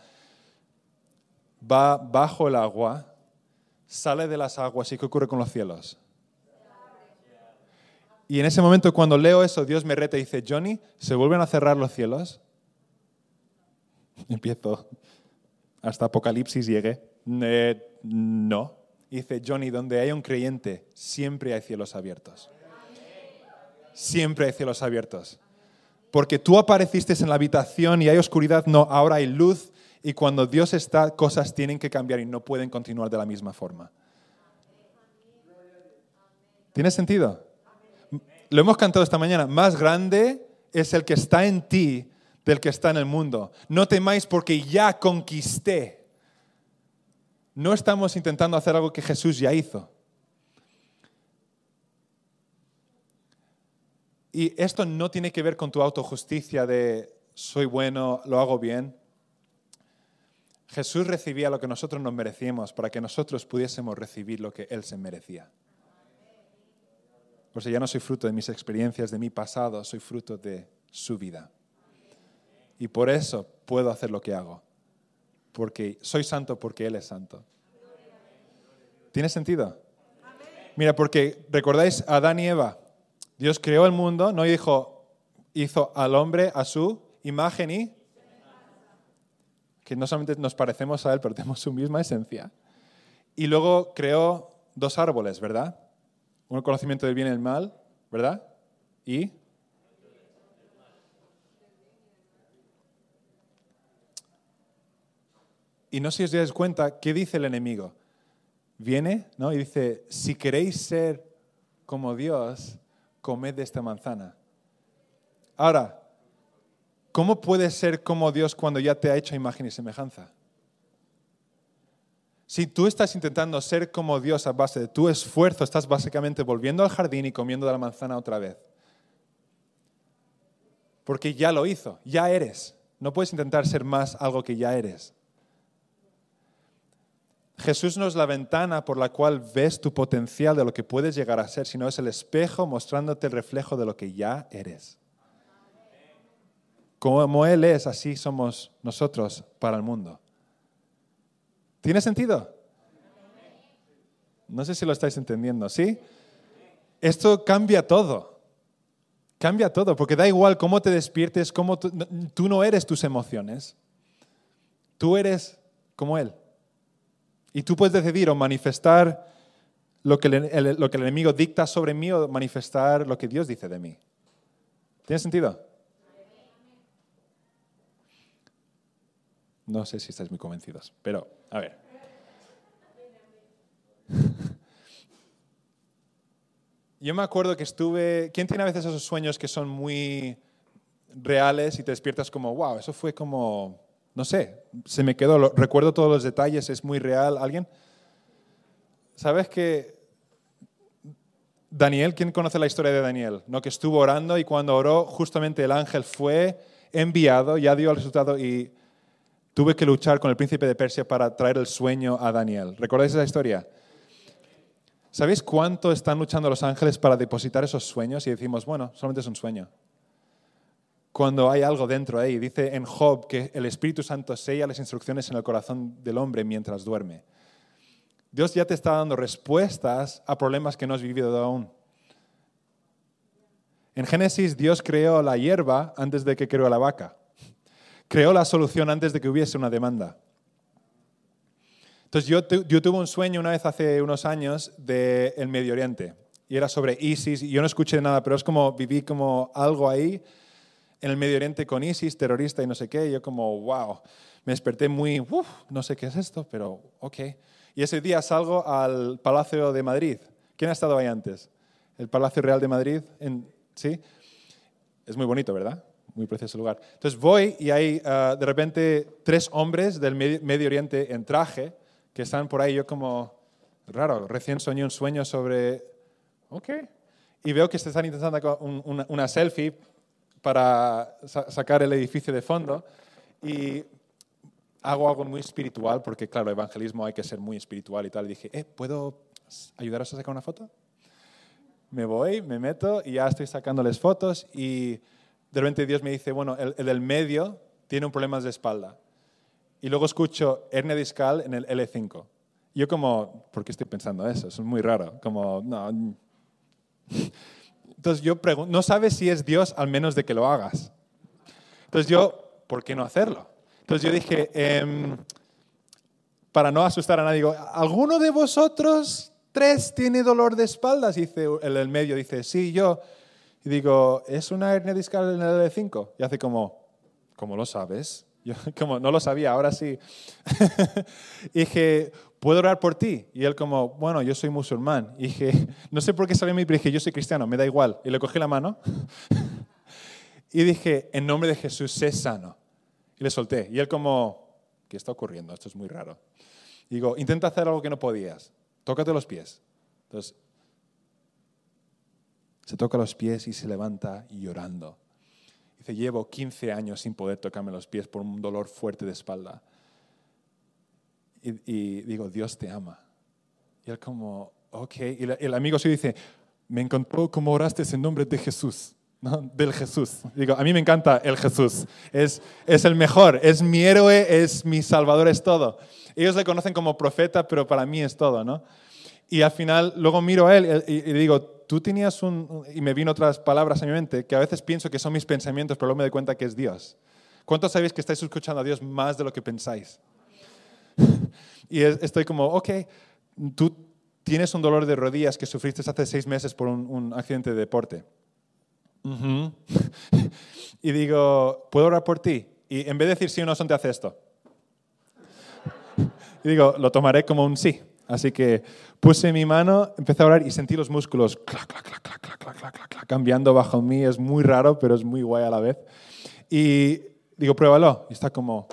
va 1.70 1.98
bajo 1.98 2.48
el 2.48 2.56
agua, 2.56 3.14
sale 3.86 4.28
de 4.28 4.38
las 4.38 4.58
aguas 4.58 4.92
y 4.92 4.98
¿qué 4.98 5.06
ocurre 5.06 5.28
con 5.28 5.40
los 5.40 5.52
cielos? 5.52 5.98
Y 8.30 8.40
en 8.40 8.46
ese 8.46 8.62
momento 8.62 8.94
cuando 8.94 9.18
leo 9.18 9.44
eso, 9.44 9.66
Dios 9.66 9.86
me 9.86 9.96
reta 9.96 10.18
y 10.18 10.22
dice, 10.22 10.44
Johnny, 10.48 10.80
¿se 10.98 11.16
vuelven 11.16 11.42
a 11.42 11.48
cerrar 11.48 11.78
los 11.78 11.94
cielos? 11.94 12.42
Y 14.28 14.34
empiezo, 14.34 14.90
hasta 15.82 16.06
Apocalipsis 16.06 16.66
llegue. 16.66 17.02
Eh, 17.26 17.82
no. 18.04 18.76
Dice 19.10 19.42
Johnny, 19.46 19.70
donde 19.70 20.00
hay 20.00 20.12
un 20.12 20.22
creyente, 20.22 20.86
siempre 20.94 21.54
hay 21.54 21.62
cielos 21.62 21.96
abiertos. 21.96 22.50
Siempre 23.94 24.46
hay 24.46 24.52
cielos 24.52 24.84
abiertos. 24.84 25.40
Porque 26.12 26.40
tú 26.40 26.58
apareciste 26.58 27.14
en 27.14 27.30
la 27.30 27.36
habitación 27.36 28.02
y 28.02 28.10
hay 28.10 28.18
oscuridad, 28.18 28.66
no, 28.66 28.88
ahora 28.90 29.16
hay 29.16 29.28
luz 29.28 29.72
Y 30.04 30.14
cuando 30.14 30.46
Dios 30.46 30.74
está, 30.74 31.12
cosas 31.12 31.54
tienen 31.54 31.80
que 31.80 31.90
cambiar 31.90 32.20
y 32.20 32.26
no 32.26 32.40
pueden 32.40 32.70
continuar 32.70 33.10
de 33.10 33.18
la 33.18 33.26
misma 33.26 33.52
forma. 33.52 33.92
¿Tiene 36.72 36.92
sentido? 36.92 37.44
Lo 38.50 38.62
hemos 38.62 38.78
cantado 38.78 39.04
esta 39.04 39.18
mañana. 39.18 39.48
Más 39.48 39.78
grande 39.78 40.48
es 40.72 40.94
el 40.94 41.04
que 41.04 41.14
está 41.14 41.46
en 41.46 41.62
ti 41.62 42.10
del 42.48 42.62
que 42.62 42.70
está 42.70 42.90
en 42.92 42.98
el 42.98 43.06
mundo. 43.06 43.52
No 43.68 43.88
temáis 43.88 44.26
porque 44.26 44.62
ya 44.62 44.98
conquisté. 44.98 46.08
No 47.54 47.74
estamos 47.74 48.16
intentando 48.16 48.56
hacer 48.56 48.74
algo 48.76 48.94
que 48.94 49.02
Jesús 49.02 49.38
ya 49.38 49.54
hizo. 49.54 49.92
Y 54.32 54.54
esto 54.62 54.86
no 54.86 55.12
tiene 55.12 55.32
que 55.32 55.42
ver 55.42 55.58
con 55.58 55.72
tu 55.72 55.82
autojusticia 55.82 56.66
de 56.66 57.14
soy 57.34 57.66
bueno, 57.66 58.22
lo 58.26 58.40
hago 58.40 58.58
bien. 58.60 58.96
Jesús 60.68 61.06
recibía 61.06 61.50
lo 61.50 61.60
que 61.60 61.68
nosotros 61.68 62.02
nos 62.02 62.14
merecíamos 62.14 62.72
para 62.72 62.90
que 62.90 63.02
nosotros 63.02 63.46
pudiésemos 63.46 63.98
recibir 63.98 64.40
lo 64.40 64.54
que 64.54 64.68
Él 64.70 64.84
se 64.84 64.96
merecía. 64.96 65.52
Por 67.52 67.64
ya 67.64 67.80
no 67.80 67.88
soy 67.88 68.00
fruto 68.00 68.28
de 68.28 68.34
mis 68.34 68.48
experiencias, 68.50 69.12
de 69.12 69.20
mi 69.20 69.30
pasado, 69.30 69.84
soy 69.84 70.00
fruto 70.00 70.38
de 70.38 70.70
su 70.92 71.18
vida. 71.18 71.52
Y 72.80 72.88
por 72.88 73.10
eso 73.10 73.48
puedo 73.66 73.90
hacer 73.90 74.12
lo 74.12 74.22
que 74.22 74.34
hago. 74.34 74.62
Porque 75.52 75.98
soy 76.02 76.24
santo 76.24 76.60
porque 76.60 76.86
Él 76.86 76.96
es 76.96 77.06
santo. 77.06 77.44
¿Tiene 79.12 79.30
sentido? 79.30 79.82
Mira, 80.76 80.96
porque 80.96 81.44
recordáis 81.50 82.04
a 82.08 82.18
Adán 82.18 82.40
y 82.40 82.48
Eva. 82.48 82.78
Dios 83.38 83.60
creó 83.60 83.86
el 83.86 83.92
mundo, 83.92 84.32
no 84.32 84.44
dijo, 84.44 85.08
hizo 85.54 85.92
al 85.96 86.14
hombre 86.16 86.52
a 86.54 86.66
su 86.66 87.02
imagen 87.24 87.72
y 87.72 87.94
que 89.84 89.96
no 89.96 90.06
solamente 90.06 90.40
nos 90.40 90.54
parecemos 90.54 91.06
a 91.06 91.14
Él, 91.14 91.22
pero 91.22 91.34
tenemos 91.34 91.60
su 91.60 91.72
misma 91.72 92.02
esencia. 92.02 92.52
Y 93.36 93.48
luego 93.48 93.94
creó 93.94 94.52
dos 94.76 94.98
árboles, 94.98 95.40
¿verdad? 95.40 95.80
Un 96.50 96.62
conocimiento 96.62 97.06
del 97.06 97.16
bien 97.16 97.28
y 97.28 97.32
el 97.32 97.40
mal, 97.40 97.74
¿verdad? 98.12 98.44
Y 99.06 99.32
Y 105.90 106.00
no 106.00 106.12
sé 106.12 106.18
si 106.18 106.24
os 106.26 106.32
dais 106.32 106.54
cuenta, 106.54 107.00
¿qué 107.00 107.14
dice 107.14 107.38
el 107.38 107.46
enemigo? 107.46 107.94
Viene 108.78 109.28
¿no? 109.38 109.54
y 109.54 109.58
dice, 109.58 110.04
si 110.10 110.36
queréis 110.36 110.82
ser 110.82 111.26
como 111.86 112.16
Dios, 112.16 112.78
comed 113.22 113.56
de 113.56 113.64
esta 113.64 113.82
manzana. 113.82 114.36
Ahora, 115.56 116.04
¿cómo 117.12 117.42
puedes 117.42 117.74
ser 117.74 118.04
como 118.04 118.32
Dios 118.32 118.54
cuando 118.54 118.80
ya 118.80 118.96
te 118.96 119.10
ha 119.10 119.16
hecho 119.16 119.36
imagen 119.36 119.66
y 119.66 119.72
semejanza? 119.72 120.32
Si 122.46 122.68
tú 122.68 122.88
estás 122.88 123.14
intentando 123.16 123.60
ser 123.60 123.92
como 123.92 124.22
Dios 124.22 124.48
a 124.48 124.54
base 124.54 124.80
de 124.80 124.88
tu 124.88 125.10
esfuerzo, 125.10 125.64
estás 125.64 125.88
básicamente 125.88 126.44
volviendo 126.44 126.84
al 126.84 126.90
jardín 126.90 127.26
y 127.26 127.32
comiendo 127.32 127.66
de 127.66 127.74
la 127.74 127.78
manzana 127.78 128.18
otra 128.18 128.40
vez. 128.40 128.58
Porque 131.04 131.34
ya 131.34 131.52
lo 131.52 131.66
hizo, 131.66 132.00
ya 132.06 132.30
eres. 132.30 132.76
No 133.00 133.12
puedes 133.12 133.34
intentar 133.34 133.68
ser 133.68 133.84
más 133.84 134.16
algo 134.20 134.44
que 134.44 134.56
ya 134.56 134.78
eres. 134.78 135.14
Jesús 137.60 137.98
no 137.98 138.06
es 138.06 138.16
la 138.16 138.28
ventana 138.28 138.86
por 138.86 138.98
la 138.98 139.10
cual 139.10 139.40
ves 139.40 139.82
tu 139.82 139.92
potencial 139.94 140.56
de 140.56 140.64
lo 140.64 140.74
que 140.74 140.84
puedes 140.84 141.16
llegar 141.16 141.40
a 141.40 141.48
ser, 141.48 141.66
sino 141.66 141.88
es 141.88 141.98
el 141.98 142.08
espejo 142.08 142.68
mostrándote 142.68 143.28
el 143.28 143.34
reflejo 143.34 143.76
de 143.76 143.86
lo 143.86 143.98
que 143.98 144.14
ya 144.14 144.48
eres. 144.52 144.98
Como 147.00 147.46
Él 147.46 147.64
es, 147.64 147.88
así 147.88 148.16
somos 148.16 148.72
nosotros 148.84 149.44
para 149.60 149.76
el 149.76 149.84
mundo. 149.84 150.20
¿Tiene 151.82 152.00
sentido? 152.02 152.54
No 154.48 154.64
sé 154.64 154.76
si 154.76 154.86
lo 154.86 154.94
estáis 154.94 155.18
entendiendo, 155.18 155.68
¿sí? 155.68 156.00
Esto 157.02 157.44
cambia 157.44 157.86
todo. 157.86 158.40
Cambia 159.40 159.72
todo, 159.72 159.96
porque 159.96 160.16
da 160.16 160.28
igual 160.28 160.58
cómo 160.58 160.82
te 160.82 160.90
despiertes, 160.90 161.52
cómo 161.52 161.78
tú, 161.78 161.92
tú 162.34 162.48
no 162.48 162.64
eres 162.64 162.86
tus 162.86 163.04
emociones. 163.04 163.76
Tú 164.98 165.18
eres 165.18 165.60
como 165.96 166.18
Él. 166.18 166.34
Y 167.54 167.64
tú 167.64 167.76
puedes 167.76 167.94
decidir 167.94 168.30
o 168.30 168.36
manifestar 168.36 169.28
lo 170.04 170.20
que, 170.20 170.28
el, 170.28 170.76
lo 170.78 170.90
que 170.90 170.98
el 170.98 171.04
enemigo 171.04 171.34
dicta 171.34 171.68
sobre 171.68 171.94
mí 171.94 172.12
o 172.12 172.28
manifestar 172.28 173.08
lo 173.08 173.18
que 173.18 173.28
Dios 173.28 173.48
dice 173.48 173.68
de 173.68 173.80
mí. 173.80 173.98
¿Tiene 175.06 175.20
sentido? 175.20 175.66
No 179.66 179.86
sé 179.86 180.00
si 180.00 180.12
estáis 180.12 180.30
muy 180.32 180.38
convencidos, 180.38 180.94
pero 181.02 181.28
a 181.50 181.60
ver. 181.60 181.78
Yo 187.00 187.14
me 187.14 187.22
acuerdo 187.22 187.56
que 187.58 187.64
estuve... 187.64 188.32
¿Quién 188.34 188.48
tiene 188.48 188.64
a 188.64 188.66
veces 188.66 188.86
esos 188.86 189.04
sueños 189.04 189.38
que 189.38 189.48
son 189.48 189.68
muy 189.68 190.38
reales 191.14 191.78
y 191.80 191.84
te 191.84 191.92
despiertas 191.92 192.32
como, 192.32 192.56
wow, 192.56 192.80
eso 192.80 192.94
fue 192.94 193.14
como 193.14 193.87
no 194.18 194.26
sé, 194.26 194.64
se 194.86 195.04
me 195.04 195.16
quedó, 195.16 195.50
recuerdo 195.50 195.94
todos 195.94 196.10
los 196.10 196.24
detalles, 196.24 196.72
es 196.72 196.84
muy 196.84 196.98
real. 196.98 197.38
¿Alguien? 197.38 197.68
¿Sabes 199.16 199.48
que 199.48 199.96
Daniel, 201.70 202.16
¿quién 202.16 202.32
conoce 202.32 202.58
la 202.58 202.66
historia 202.66 202.92
de 202.92 203.02
Daniel? 203.02 203.44
¿No? 203.46 203.62
Que 203.62 203.70
estuvo 203.70 204.00
orando 204.00 204.40
y 204.40 204.44
cuando 204.44 204.76
oró, 204.76 205.06
justamente 205.06 205.64
el 205.64 205.72
ángel 205.72 206.04
fue 206.04 206.60
enviado, 206.92 207.60
ya 207.60 207.76
dio 207.76 207.92
el 207.92 207.98
resultado 207.98 208.40
y 208.40 208.74
tuve 209.54 209.76
que 209.76 209.86
luchar 209.86 210.20
con 210.20 210.32
el 210.32 210.36
príncipe 210.36 210.66
de 210.66 210.74
Persia 210.74 211.08
para 211.08 211.36
traer 211.36 211.60
el 211.60 211.68
sueño 211.68 212.18
a 212.20 212.32
Daniel. 212.32 212.76
¿Recordáis 212.76 213.12
esa 213.12 213.24
historia? 213.24 213.68
¿Sabéis 215.12 215.44
cuánto 215.44 215.92
están 215.92 216.18
luchando 216.18 216.50
los 216.50 216.64
ángeles 216.64 216.98
para 216.98 217.18
depositar 217.18 217.64
esos 217.64 217.84
sueños? 217.84 218.26
Y 218.26 218.32
decimos, 218.32 218.66
bueno, 218.66 218.90
solamente 218.96 219.22
es 219.22 219.28
un 219.28 219.36
sueño 219.36 219.70
cuando 221.18 221.50
hay 221.50 221.64
algo 221.64 221.88
dentro 221.88 222.20
ahí. 222.20 222.38
Dice 222.38 222.76
en 222.76 222.86
Job 222.86 223.26
que 223.26 223.50
el 223.56 223.66
Espíritu 223.66 224.04
Santo 224.04 224.38
sella 224.38 224.68
las 224.68 224.78
instrucciones 224.78 225.28
en 225.32 225.38
el 225.38 225.42
corazón 225.42 225.98
del 226.04 226.16
hombre 226.20 226.44
mientras 226.44 226.86
duerme. 226.86 227.24
Dios 228.32 228.54
ya 228.54 228.66
te 228.66 228.76
está 228.76 228.92
dando 228.92 229.16
respuestas 229.16 230.22
a 230.28 230.38
problemas 230.38 230.78
que 230.78 230.86
no 230.86 230.94
has 230.94 231.02
vivido 231.02 231.36
aún. 231.44 231.72
En 233.96 234.06
Génesis 234.06 234.56
Dios 234.56 234.84
creó 234.84 235.24
la 235.24 235.38
hierba 235.38 235.92
antes 235.98 236.24
de 236.24 236.36
que 236.36 236.48
creó 236.48 236.70
la 236.70 236.78
vaca. 236.78 237.18
Creó 238.08 238.32
la 238.32 238.46
solución 238.46 238.88
antes 238.92 239.12
de 239.12 239.20
que 239.20 239.28
hubiese 239.28 239.58
una 239.58 239.72
demanda. 239.72 240.20
Entonces 242.04 242.30
yo, 242.30 242.48
yo 242.68 242.80
tuve 242.80 243.00
un 243.00 243.08
sueño 243.08 243.40
una 243.40 243.50
vez 243.50 243.66
hace 243.66 244.04
unos 244.04 244.24
años 244.24 244.72
del 244.78 245.48
Medio 245.48 245.74
Oriente 245.74 246.14
y 246.48 246.58
era 246.58 246.70
sobre 246.70 246.96
ISIS 247.02 247.42
y 247.42 247.50
yo 247.50 247.62
no 247.62 247.66
escuché 247.66 248.00
nada, 248.02 248.22
pero 248.22 248.36
es 248.36 248.44
como 248.44 248.72
viví 248.74 249.02
como 249.02 249.52
algo 249.56 249.90
ahí 249.90 250.22
en 251.02 251.12
el 251.12 251.18
Medio 251.18 251.36
Oriente 251.36 251.66
con 251.66 251.84
ISIS, 251.84 252.18
terrorista 252.18 252.64
y 252.64 252.68
no 252.68 252.76
sé 252.76 252.88
qué. 252.90 253.12
Yo 253.12 253.22
como, 253.22 253.60
wow, 253.62 254.00
me 254.46 254.54
desperté 254.54 254.88
muy, 254.88 255.20
uff, 255.20 255.48
no 255.70 255.84
sé 255.84 255.96
qué 255.96 256.08
es 256.08 256.16
esto, 256.16 256.48
pero 256.50 256.82
ok. 257.00 257.20
Y 257.76 257.84
ese 257.84 258.02
día 258.02 258.22
salgo 258.22 258.68
al 258.68 259.20
Palacio 259.20 259.72
de 259.72 259.84
Madrid. 259.84 260.18
¿Quién 260.56 260.70
ha 260.70 260.74
estado 260.74 260.98
ahí 260.98 261.06
antes? 261.06 261.50
El 261.98 262.08
Palacio 262.08 262.42
Real 262.42 262.60
de 262.60 262.68
Madrid, 262.68 263.02
en, 263.20 263.48
¿sí? 263.76 264.00
Es 265.06 265.16
muy 265.16 265.26
bonito, 265.26 265.54
¿verdad? 265.54 265.84
Muy 266.16 266.26
precioso 266.26 266.58
lugar. 266.58 266.80
Entonces 266.94 267.20
voy 267.20 267.56
y 267.60 267.70
hay 267.70 268.02
ah, 268.04 268.36
de 268.40 268.46
repente 268.46 269.08
tres 269.24 269.50
hombres 269.52 270.00
del 270.00 270.16
Medio 270.16 270.66
Oriente 270.66 271.14
en 271.14 271.24
traje 271.24 271.74
que 272.14 272.24
están 272.24 272.48
por 272.48 272.62
ahí. 272.62 272.74
Yo 272.74 272.88
como, 272.88 273.40
raro, 273.86 274.28
recién 274.28 274.60
soñé 274.60 274.84
un 274.84 274.92
sueño 274.92 275.24
sobre, 275.24 275.84
ok. 276.50 276.70
Y 277.44 277.54
veo 277.54 277.70
que 277.70 277.78
se 277.78 277.90
están 277.90 278.06
intentando 278.06 278.58
una, 278.58 279.06
una 279.08 279.28
selfie 279.28 279.78
para 280.42 281.18
sacar 281.50 281.84
el 281.84 281.94
edificio 281.94 282.34
de 282.34 282.42
fondo 282.42 282.84
y 283.44 283.84
hago 284.82 285.10
algo 285.10 285.26
muy 285.26 285.42
espiritual, 285.42 286.02
porque 286.02 286.28
claro, 286.28 286.52
evangelismo 286.52 287.06
hay 287.06 287.14
que 287.14 287.24
ser 287.24 287.40
muy 287.40 287.58
espiritual 287.58 288.06
y 288.06 288.10
tal. 288.10 288.26
Y 288.26 288.30
dije, 288.30 288.50
eh, 288.54 288.64
¿puedo 288.64 289.18
ayudaros 289.78 290.14
a 290.14 290.18
sacar 290.18 290.32
una 290.32 290.42
foto? 290.42 290.70
Me 291.92 292.06
voy, 292.06 292.42
me 292.42 292.60
meto 292.60 293.02
y 293.04 293.14
ya 293.14 293.28
estoy 293.28 293.48
sacándoles 293.48 294.00
fotos 294.00 294.48
y 294.54 295.00
de 295.52 295.62
repente 295.62 295.86
Dios 295.86 296.04
me 296.04 296.12
dice, 296.12 296.32
bueno, 296.32 296.58
el, 296.58 296.74
del 296.74 297.02
medio 297.02 297.60
tiene 297.88 298.06
un 298.06 298.12
problema 298.12 298.40
de 298.40 298.50
espalda. 298.50 298.98
Y 299.82 299.90
luego 299.90 300.06
escucho 300.06 300.68
hernia 300.72 300.96
discal 300.96 301.42
en 301.42 301.54
el 301.54 301.66
L5. 301.68 302.26
yo 302.74 302.88
como, 302.88 303.46
¿por 303.52 303.64
qué 303.64 303.72
estoy 303.72 303.88
pensando 303.88 304.28
eso? 304.28 304.48
es 304.48 304.60
muy 304.60 304.82
raro. 304.82 305.20
Como, 305.22 305.62
no. 305.64 306.16
Entonces 307.98 308.24
yo 308.24 308.42
pregunto, 308.42 308.72
no 308.72 308.82
sabes 308.82 309.16
si 309.16 309.30
es 309.30 309.44
Dios 309.44 309.74
al 309.78 309.88
menos 309.88 310.16
de 310.16 310.24
que 310.24 310.34
lo 310.34 310.48
hagas. 310.48 310.92
Entonces 311.86 312.10
yo, 312.10 312.62
¿por 312.68 312.84
qué 312.84 312.96
no 312.96 313.04
hacerlo? 313.04 313.50
Entonces 313.82 314.08
yo 314.08 314.14
dije, 314.14 314.50
em, 314.54 315.18
para 316.52 316.72
no 316.72 316.84
asustar 316.84 317.20
a 317.20 317.24
nadie, 317.24 317.38
digo, 317.38 317.56
¿alguno 317.74 318.20
de 318.20 318.30
vosotros 318.30 319.32
tres 319.52 319.94
tiene 319.96 320.24
dolor 320.24 320.56
de 320.56 320.64
espaldas? 320.64 321.16
Dice 321.16 321.48
el 321.62 321.88
medio, 321.90 322.16
dice, 322.16 322.44
sí, 322.44 322.72
yo. 322.72 323.00
Y 323.66 323.70
digo, 323.70 324.24
¿es 324.28 324.52
una 324.52 324.74
hernia 324.74 324.94
discal 324.94 325.36
en 325.36 325.42
el 325.42 325.72
L5? 325.72 326.12
Y 326.20 326.24
hace 326.24 326.38
como, 326.38 326.88
¿cómo 327.36 327.56
lo 327.56 327.66
sabes? 327.66 328.26
Yo 328.44 328.54
como 328.78 329.00
no 329.00 329.12
lo 329.12 329.20
sabía, 329.20 329.52
ahora 329.52 329.72
sí. 329.72 330.00
y 331.54 331.60
dije, 331.60 332.12
¿puedo 332.40 332.60
orar 332.60 332.80
por 332.80 332.96
ti? 332.96 333.28
Y 333.34 333.46
él 333.46 333.56
como, 333.56 333.90
bueno, 333.90 334.22
yo 334.22 334.36
soy 334.36 334.50
musulmán. 334.50 335.16
Y 335.18 335.28
dije, 335.28 335.68
no 335.92 336.02
sé 336.02 336.14
por 336.14 336.28
qué 336.28 336.36
sabía 336.36 336.54
mi 336.54 336.66
pero 336.66 336.78
dije, 336.78 336.92
yo 336.92 337.00
soy 337.00 337.12
cristiano, 337.12 337.48
me 337.48 337.58
da 337.58 337.66
igual. 337.66 338.00
Y 338.04 338.10
le 338.10 338.20
cogí 338.20 338.40
la 338.40 338.48
mano 338.48 338.80
y 340.52 340.64
dije, 340.64 341.10
en 341.14 341.26
nombre 341.26 341.50
de 341.50 341.56
Jesús, 341.56 341.92
sé 341.92 342.12
sano. 342.12 342.58
Y 343.20 343.24
le 343.24 343.30
solté. 343.30 343.70
Y 343.72 343.80
él 343.80 343.88
como, 343.88 344.48
¿qué 344.88 344.98
está 344.98 345.12
ocurriendo? 345.12 345.54
Esto 345.54 345.70
es 345.70 345.76
muy 345.76 345.88
raro. 345.88 346.18
Y 346.90 346.96
digo, 346.96 347.16
intenta 347.18 347.48
hacer 347.48 347.68
algo 347.68 347.82
que 347.82 347.90
no 347.90 348.00
podías. 348.00 348.52
Tócate 348.84 349.12
los 349.12 349.26
pies. 349.26 349.62
Entonces, 350.04 350.36
se 352.66 352.78
toca 352.78 352.98
los 352.98 353.16
pies 353.16 353.48
y 353.48 353.54
se 353.54 353.68
levanta 353.68 354.26
llorando. 354.30 354.98
Dice, 355.80 355.96
llevo 355.96 356.30
15 356.30 356.72
años 356.72 357.02
sin 357.02 357.14
poder 357.14 357.38
tocarme 357.38 357.72
los 357.72 357.88
pies 357.88 358.08
por 358.08 358.22
un 358.22 358.42
dolor 358.42 358.68
fuerte 358.68 359.06
de 359.06 359.12
espalda. 359.12 359.64
Y, 361.42 362.02
digo, 362.02 362.30
Dios 362.30 362.58
te 362.58 362.70
ama. 362.70 363.00
Y 363.86 363.92
él 363.92 364.00
como, 364.00 364.52
ok. 364.72 364.96
Y 364.98 365.24
el 365.40 365.54
amigo 365.54 365.80
sí 365.80 365.90
dice, 365.90 366.16
me 366.68 366.82
encantó 366.82 367.30
cómo 367.32 367.52
oraste 367.52 367.84
en 367.94 368.02
nombre 368.02 368.26
de 368.26 368.38
Jesús. 368.38 368.94
¿no? 369.22 369.50
Del 369.54 369.74
Jesús. 369.74 370.22
Digo, 370.36 370.56
a 370.56 370.64
mí 370.64 370.74
me 370.74 370.80
encanta 370.80 371.18
el 371.24 371.38
Jesús. 371.38 371.86
Es, 372.12 372.42
es 372.66 372.86
el 372.86 372.96
mejor, 372.96 373.40
es 373.42 373.62
mi 373.62 373.82
héroe, 373.84 374.44
es 374.44 374.66
mi 374.66 374.82
salvador, 374.82 375.28
es 375.28 375.42
todo. 375.42 375.80
Ellos 376.16 376.36
le 376.36 376.44
conocen 376.44 376.74
como 376.74 376.98
profeta, 376.98 377.48
pero 377.48 377.66
para 377.68 377.86
mí 377.86 378.02
es 378.02 378.16
todo, 378.16 378.44
¿no? 378.44 378.64
Y 379.30 379.42
al 379.42 379.52
final, 379.52 379.94
luego 379.98 380.22
miro 380.22 380.48
a 380.48 380.56
él 380.56 380.84
y, 380.88 381.02
digo, 381.14 381.42
tú 381.42 381.82
tenías 381.82 382.24
un... 382.24 382.64
Y 382.74 382.82
me 382.82 382.94
vino 382.94 383.12
otras 383.12 383.40
palabras 383.40 383.84
a 383.84 383.86
mi 383.86 383.92
mente, 383.92 384.26
que 384.26 384.36
a 384.36 384.40
veces 384.40 384.62
pienso 384.62 384.90
que 384.90 385.00
son 385.00 385.12
mis 385.14 385.26
pensamientos, 385.26 385.78
pero 385.78 385.88
luego 385.88 385.98
me 385.98 386.04
doy 386.06 386.12
cuenta 386.12 386.36
que 386.36 386.46
es 386.46 386.56
Dios. 386.56 386.98
¿Cuántos 387.44 387.72
sabéis 387.72 387.92
que 387.92 388.02
estáis 388.02 388.22
escuchando 388.24 388.62
a 388.62 388.64
Dios 388.64 388.82
más 388.82 389.18
de 389.18 389.26
lo 389.26 389.34
que 389.34 389.42
pensáis? 389.42 390.00
Y 391.70 391.82
estoy 391.82 392.26
como, 392.26 392.46
ok, 392.46 392.70
tú 393.56 393.76
tienes 394.24 394.54
un 394.54 394.62
dolor 394.62 394.86
de 394.86 394.96
rodillas 394.96 395.38
que 395.38 395.46
sufriste 395.46 395.82
hace 395.90 396.06
seis 396.06 396.28
meses 396.28 396.54
por 396.54 396.68
un, 396.68 397.14
accidente 397.14 397.52
de 397.52 397.56
deporte. 397.56 398.04
y 400.82 400.92
digo, 400.92 401.70
¿puedo 401.72 401.88
orar 401.88 402.04
por 402.04 402.20
ti? 402.20 402.46
Y 402.68 402.90
en 402.90 402.98
vez 402.98 403.08
de 403.08 403.16
decir 403.16 403.30
sí 403.30 403.42
o 403.42 403.46
no, 403.46 403.56
son 403.56 403.68
te 403.68 403.74
hace 403.74 403.90
esto. 403.90 404.18
y 406.44 406.50
digo, 406.50 406.76
lo 406.78 406.92
tomaré 406.92 407.24
como 407.26 407.46
un 407.46 407.56
sí. 407.56 407.82
Así 408.08 408.32
que 408.32 408.64
puse 409.00 409.34
mi 409.34 409.46
mano, 409.46 409.94
empecé 409.98 410.24
a 410.24 410.26
orar 410.26 410.46
y 410.46 410.52
sentí 410.52 410.76
los 410.76 410.90
músculos 410.90 411.38
clac, 411.46 411.68
clac, 411.68 411.84
clac, 411.84 412.02
clac, 412.02 412.22
clac, 412.22 412.40
clac, 412.40 412.74
clac, 412.74 412.90
clac, 412.90 413.08
cambiando 413.08 413.54
bajo 413.54 413.82
mí. 413.82 414.04
Es 414.04 414.18
muy 414.18 414.44
raro, 414.44 414.80
pero 414.80 414.96
es 414.96 415.04
muy 415.04 415.22
guay 415.22 415.44
a 415.44 415.50
la 415.50 415.60
vez. 415.60 415.78
Y 416.50 417.02
digo, 417.36 417.56
pruébalo. 417.56 418.08
Y 418.10 418.14
está 418.14 418.30
como, 418.30 418.68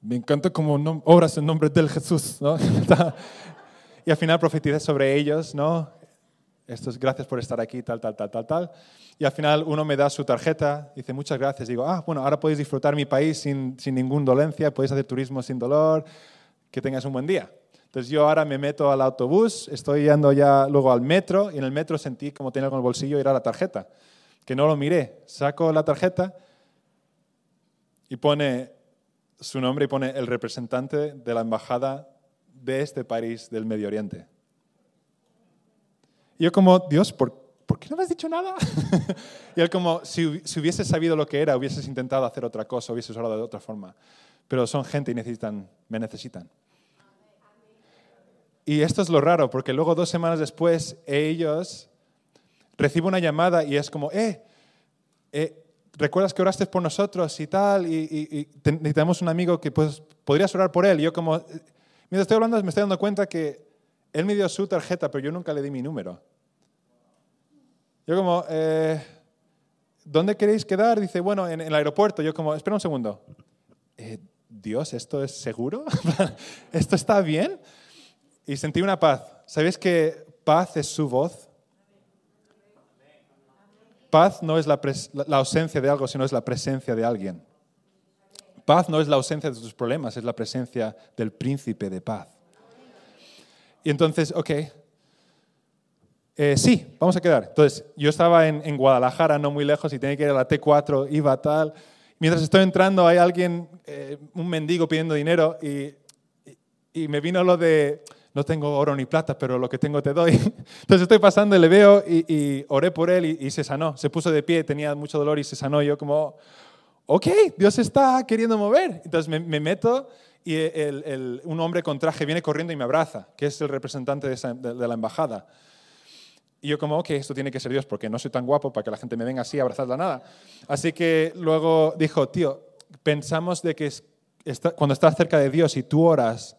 me 0.00 0.16
encanta 0.16 0.50
como 0.50 1.02
obras 1.04 1.36
en 1.38 1.46
nombre 1.46 1.68
del 1.68 1.88
Jesús. 1.88 2.40
¿no? 2.40 2.56
y 4.04 4.10
al 4.10 4.16
final 4.16 4.38
profeticé 4.38 4.80
sobre 4.80 5.14
ellos, 5.14 5.54
¿no? 5.54 5.90
Esto 6.66 6.90
es 6.90 6.98
gracias 6.98 7.26
por 7.26 7.38
estar 7.38 7.58
aquí, 7.60 7.82
tal, 7.82 7.98
tal, 7.98 8.14
tal, 8.14 8.30
tal, 8.30 8.46
tal. 8.46 8.70
Y 9.18 9.24
al 9.24 9.32
final 9.32 9.64
uno 9.66 9.86
me 9.86 9.96
da 9.96 10.10
su 10.10 10.22
tarjeta, 10.22 10.92
dice 10.94 11.14
muchas 11.14 11.38
gracias. 11.38 11.66
Digo, 11.66 11.88
ah, 11.88 12.04
bueno, 12.06 12.22
ahora 12.22 12.38
podéis 12.38 12.58
disfrutar 12.58 12.94
mi 12.94 13.06
país 13.06 13.38
sin, 13.38 13.78
sin 13.80 13.94
ninguna 13.94 14.26
dolencia, 14.26 14.72
podéis 14.72 14.92
hacer 14.92 15.04
turismo 15.04 15.42
sin 15.42 15.58
dolor, 15.58 16.04
que 16.70 16.82
tengas 16.82 17.06
un 17.06 17.14
buen 17.14 17.26
día. 17.26 17.50
Entonces 17.86 18.10
yo 18.10 18.28
ahora 18.28 18.44
me 18.44 18.58
meto 18.58 18.92
al 18.92 19.00
autobús, 19.00 19.66
estoy 19.72 20.04
yendo 20.04 20.30
ya 20.32 20.68
luego 20.68 20.92
al 20.92 21.00
metro 21.00 21.50
y 21.50 21.56
en 21.56 21.64
el 21.64 21.72
metro 21.72 21.96
sentí 21.96 22.32
como 22.32 22.52
tenía 22.52 22.68
con 22.68 22.78
el 22.78 22.82
bolsillo 22.82 23.18
ir 23.18 23.26
a 23.26 23.32
la 23.32 23.42
tarjeta, 23.42 23.88
que 24.44 24.54
no 24.54 24.66
lo 24.66 24.76
miré. 24.76 25.22
Saco 25.24 25.72
la 25.72 25.82
tarjeta 25.82 26.34
y 28.10 28.16
pone 28.16 28.77
su 29.40 29.60
nombre 29.60 29.84
y 29.84 29.88
pone 29.88 30.10
el 30.10 30.26
representante 30.26 31.12
de 31.12 31.34
la 31.34 31.42
embajada 31.42 32.08
de 32.52 32.82
este 32.82 33.04
país 33.04 33.50
del 33.50 33.64
Medio 33.64 33.86
Oriente. 33.86 34.26
Y 36.38 36.44
yo 36.44 36.52
como, 36.52 36.78
Dios, 36.78 37.12
¿por, 37.12 37.32
¿por 37.66 37.78
qué 37.78 37.88
no 37.88 37.96
me 37.96 38.02
has 38.02 38.08
dicho 38.08 38.28
nada? 38.28 38.54
y 39.56 39.60
él 39.60 39.70
como, 39.70 40.04
si, 40.04 40.40
si 40.44 40.60
hubieses 40.60 40.88
sabido 40.88 41.16
lo 41.16 41.26
que 41.26 41.40
era, 41.40 41.56
hubieses 41.56 41.86
intentado 41.86 42.24
hacer 42.24 42.44
otra 42.44 42.66
cosa, 42.66 42.92
hubieses 42.92 43.16
orado 43.16 43.36
de 43.36 43.42
otra 43.42 43.60
forma. 43.60 43.94
Pero 44.48 44.66
son 44.66 44.84
gente 44.84 45.10
y 45.10 45.14
necesitan, 45.14 45.68
me 45.88 45.98
necesitan. 45.98 46.48
Y 48.64 48.82
esto 48.82 49.02
es 49.02 49.08
lo 49.08 49.20
raro, 49.20 49.50
porque 49.50 49.72
luego 49.72 49.94
dos 49.94 50.08
semanas 50.08 50.38
después 50.38 50.96
ellos 51.06 51.88
reciben 52.76 53.08
una 53.08 53.18
llamada 53.18 53.64
y 53.64 53.76
es 53.76 53.90
como, 53.90 54.10
eh, 54.12 54.42
eh 55.32 55.64
¿recuerdas 55.98 56.32
que 56.32 56.42
oraste 56.42 56.64
por 56.66 56.80
nosotros 56.80 57.38
y 57.40 57.46
tal? 57.46 57.86
Y, 57.86 58.48
necesitamos 58.64 59.20
un 59.20 59.28
amigo 59.28 59.60
que 59.60 59.70
pues, 59.70 60.00
podrías 60.24 60.54
orar 60.54 60.70
por 60.72 60.86
él. 60.86 61.00
Y 61.00 61.02
yo 61.02 61.12
como, 61.12 61.32
mientras 61.32 62.22
estoy 62.22 62.36
hablando 62.36 62.62
me 62.62 62.68
estoy 62.68 62.82
dando 62.82 62.98
cuenta 62.98 63.26
que 63.26 63.66
él 64.12 64.24
me 64.24 64.34
dio 64.34 64.48
su 64.48 64.66
tarjeta, 64.66 65.10
pero 65.10 65.24
yo 65.24 65.32
nunca 65.32 65.52
le 65.52 65.60
di 65.60 65.70
mi 65.70 65.82
número. 65.82 66.22
Yo 68.06 68.16
como, 68.16 68.44
eh, 68.48 69.04
¿dónde 70.04 70.36
queréis 70.36 70.64
quedar? 70.64 70.98
Dice, 70.98 71.20
bueno, 71.20 71.48
en, 71.48 71.60
el 71.60 71.74
aeropuerto. 71.74 72.22
Yo 72.22 72.32
como, 72.32 72.54
espera 72.54 72.74
un 72.74 72.80
segundo. 72.80 73.22
Eh, 73.96 74.18
Dios, 74.48 74.94
¿esto 74.94 75.22
es 75.22 75.38
seguro? 75.38 75.84
¿Esto 76.72 76.96
está 76.96 77.20
bien? 77.20 77.60
Y 78.46 78.56
sentí 78.56 78.80
una 78.80 78.98
paz. 78.98 79.22
¿Sabéis 79.46 79.76
que 79.76 80.24
paz 80.44 80.76
es 80.78 80.86
su 80.86 81.08
voz? 81.08 81.47
Paz 84.10 84.42
no 84.42 84.58
es 84.58 84.66
la, 84.66 84.80
ausencia 85.36 85.80
de 85.80 85.88
algo, 85.88 86.08
sino 86.08 86.24
es 86.24 86.32
la 86.32 86.44
presencia 86.44 86.94
de 86.94 87.04
alguien. 87.04 87.42
Paz 88.64 88.88
no 88.88 89.00
es 89.00 89.08
la 89.08 89.16
ausencia 89.16 89.50
de 89.50 89.60
tus 89.60 89.74
problemas, 89.74 90.16
es 90.16 90.24
la 90.24 90.34
presencia 90.34 90.96
del 91.16 91.32
príncipe 91.32 91.90
de 91.90 92.00
paz. 92.00 92.28
Y 93.84 93.90
entonces, 93.90 94.32
ok, 94.34 94.50
eh, 96.36 96.56
sí, 96.56 96.86
vamos 96.98 97.16
a 97.16 97.20
quedar. 97.20 97.44
Entonces, 97.48 97.84
yo 97.96 98.10
estaba 98.10 98.46
en, 98.46 98.76
Guadalajara, 98.76 99.38
no 99.38 99.50
muy 99.50 99.64
lejos, 99.64 99.92
y 99.92 99.98
tenía 99.98 100.16
que 100.16 100.22
ir 100.24 100.30
a 100.30 100.34
la 100.34 100.48
T4, 100.48 101.08
iba 101.10 101.40
tal. 101.40 101.74
Mientras 102.18 102.42
estoy 102.42 102.62
entrando, 102.62 103.06
hay 103.06 103.18
alguien, 103.18 103.68
eh, 103.86 104.18
un 104.34 104.48
mendigo 104.48 104.88
pidiendo 104.88 105.14
dinero, 105.14 105.58
y, 105.62 105.94
y 106.92 107.08
me 107.08 107.20
vino 107.20 107.44
lo 107.44 107.56
de, 107.56 108.02
no 108.34 108.44
tengo 108.44 108.76
oro 108.76 108.94
ni 108.94 109.06
plata, 109.06 109.38
pero 109.38 109.58
lo 109.58 109.68
que 109.68 109.78
tengo 109.78 110.02
te 110.02 110.12
doy. 110.12 110.32
Entonces 110.80 111.02
estoy 111.02 111.18
pasando 111.18 111.56
y 111.56 111.58
le 111.58 111.68
veo 111.68 112.04
y, 112.06 112.64
oré 112.68 112.90
por 112.90 113.10
él 113.10 113.24
y, 113.24 113.50
se 113.50 113.64
sanó. 113.64 113.96
Se 113.96 114.10
puso 114.10 114.30
de 114.30 114.42
pie, 114.42 114.64
tenía 114.64 114.94
mucho 114.94 115.18
dolor 115.18 115.38
y 115.38 115.44
se 115.44 115.56
sanó. 115.56 115.82
yo 115.82 115.96
como, 115.96 116.36
ok, 117.06 117.26
Dios 117.56 117.78
está 117.78 118.24
queriendo 118.26 118.58
mover. 118.58 119.02
Entonces 119.04 119.28
me, 119.28 119.60
meto 119.60 120.08
y 120.44 120.56
un 121.44 121.60
hombre 121.60 121.82
con 121.82 121.98
traje 121.98 122.26
viene 122.26 122.42
corriendo 122.42 122.72
y 122.72 122.76
me 122.76 122.84
abraza, 122.84 123.28
que 123.36 123.46
es 123.46 123.60
el 123.60 123.68
representante 123.68 124.28
de, 124.28 124.88
la 124.88 124.94
embajada. 124.94 125.46
Y 126.60 126.68
yo 126.68 126.78
como, 126.78 126.98
ok, 126.98 127.10
esto 127.10 127.34
tiene 127.34 127.50
que 127.50 127.60
ser 127.60 127.72
Dios 127.72 127.86
porque 127.86 128.10
no 128.10 128.18
soy 128.18 128.30
tan 128.30 128.44
guapo 128.44 128.72
para 128.72 128.84
que 128.84 128.90
la 128.90 128.96
gente 128.96 129.16
me 129.16 129.24
venga 129.24 129.42
así 129.42 129.58
a 129.58 129.62
abrazar 129.62 129.86
la 129.88 129.96
nada. 129.96 130.22
Así 130.66 130.92
que 130.92 131.32
luego 131.36 131.94
dijo, 131.96 132.28
tío, 132.28 132.60
pensamos 133.02 133.62
de 133.62 133.74
que 133.74 133.90
cuando 134.76 134.92
estás 134.92 135.16
cerca 135.16 135.38
de 135.38 135.50
Dios 135.50 135.76
y 135.76 135.82
tú 135.82 136.04
oras, 136.04 136.57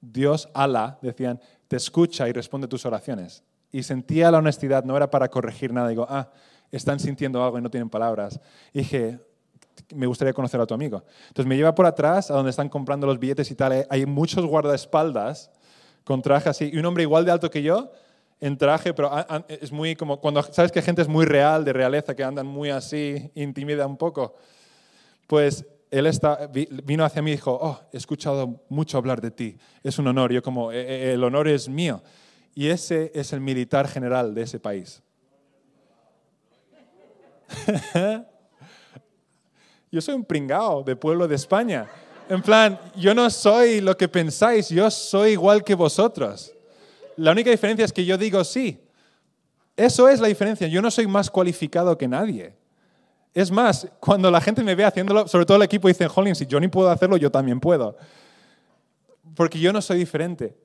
Dios, 0.00 0.48
Allah, 0.54 0.98
decían, 1.02 1.40
te 1.68 1.76
escucha 1.76 2.28
y 2.28 2.32
responde 2.32 2.68
tus 2.68 2.86
oraciones. 2.86 3.42
Y 3.72 3.82
sentía 3.82 4.30
la 4.30 4.38
honestidad, 4.38 4.84
no 4.84 4.96
era 4.96 5.10
para 5.10 5.28
corregir 5.28 5.72
nada. 5.72 5.88
Digo, 5.88 6.06
ah, 6.08 6.30
están 6.70 7.00
sintiendo 7.00 7.42
algo 7.44 7.58
y 7.58 7.62
no 7.62 7.70
tienen 7.70 7.90
palabras. 7.90 8.40
Y 8.72 8.80
dije, 8.80 9.20
me 9.94 10.06
gustaría 10.06 10.32
conocer 10.32 10.60
a 10.60 10.66
tu 10.66 10.74
amigo. 10.74 11.04
Entonces 11.28 11.46
me 11.46 11.56
lleva 11.56 11.74
por 11.74 11.86
atrás, 11.86 12.30
a 12.30 12.34
donde 12.34 12.50
están 12.50 12.68
comprando 12.68 13.06
los 13.06 13.18
billetes 13.18 13.50
y 13.50 13.54
tal. 13.54 13.86
Hay 13.90 14.06
muchos 14.06 14.44
guardaespaldas 14.46 15.50
con 16.04 16.22
traje 16.22 16.48
así. 16.48 16.70
Y 16.72 16.78
un 16.78 16.86
hombre 16.86 17.02
igual 17.02 17.24
de 17.24 17.32
alto 17.32 17.50
que 17.50 17.62
yo, 17.62 17.90
en 18.40 18.56
traje, 18.58 18.92
pero 18.94 19.10
es 19.48 19.72
muy 19.72 19.96
como, 19.96 20.20
cuando 20.20 20.42
sabes 20.42 20.70
que 20.70 20.82
gente 20.82 21.02
es 21.02 21.08
muy 21.08 21.24
real, 21.24 21.64
de 21.64 21.72
realeza, 21.72 22.14
que 22.14 22.22
andan 22.22 22.46
muy 22.46 22.70
así, 22.70 23.30
intimida 23.34 23.86
un 23.86 23.96
poco. 23.96 24.36
Pues 25.26 25.64
él 25.96 26.06
está, 26.06 26.50
vino 26.84 27.04
hacia 27.04 27.22
mí 27.22 27.30
y 27.30 27.34
dijo, 27.34 27.58
oh, 27.60 27.80
he 27.92 27.96
escuchado 27.96 28.60
mucho 28.68 28.98
hablar 28.98 29.20
de 29.20 29.30
ti, 29.30 29.56
es 29.82 29.98
un 29.98 30.06
honor. 30.06 30.32
Yo 30.32 30.42
como, 30.42 30.72
e, 30.72 30.80
e, 30.80 31.12
el 31.14 31.24
honor 31.24 31.48
es 31.48 31.68
mío. 31.68 32.02
Y 32.54 32.68
ese 32.68 33.12
es 33.14 33.32
el 33.32 33.40
militar 33.40 33.86
general 33.88 34.34
de 34.34 34.42
ese 34.42 34.58
país. 34.58 35.02
yo 39.92 40.00
soy 40.00 40.14
un 40.14 40.24
pringao 40.24 40.82
de 40.82 40.96
pueblo 40.96 41.28
de 41.28 41.34
España. 41.36 41.86
En 42.28 42.42
plan, 42.42 42.80
yo 42.96 43.14
no 43.14 43.30
soy 43.30 43.80
lo 43.80 43.96
que 43.96 44.08
pensáis, 44.08 44.68
yo 44.68 44.90
soy 44.90 45.32
igual 45.32 45.62
que 45.62 45.74
vosotros. 45.74 46.52
La 47.16 47.30
única 47.30 47.50
diferencia 47.50 47.84
es 47.84 47.92
que 47.92 48.04
yo 48.04 48.18
digo 48.18 48.42
sí. 48.42 48.80
Eso 49.76 50.08
es 50.08 50.20
la 50.20 50.28
diferencia. 50.28 50.66
Yo 50.66 50.82
no 50.82 50.90
soy 50.90 51.06
más 51.06 51.30
cualificado 51.30 51.96
que 51.96 52.08
nadie. 52.08 52.54
Es 53.36 53.50
más, 53.50 53.86
cuando 54.00 54.30
la 54.30 54.40
gente 54.40 54.64
me 54.64 54.74
ve 54.74 54.82
haciéndolo, 54.82 55.28
sobre 55.28 55.44
todo 55.44 55.58
el 55.58 55.62
equipo 55.64 55.88
dice, 55.88 56.08
Jolín, 56.08 56.34
si 56.34 56.46
yo 56.46 56.58
ni 56.58 56.68
puedo 56.68 56.88
hacerlo, 56.88 57.18
yo 57.18 57.30
también 57.30 57.60
puedo. 57.60 57.94
Porque 59.34 59.60
yo 59.60 59.74
no 59.74 59.82
soy 59.82 59.98
diferente. 59.98 60.56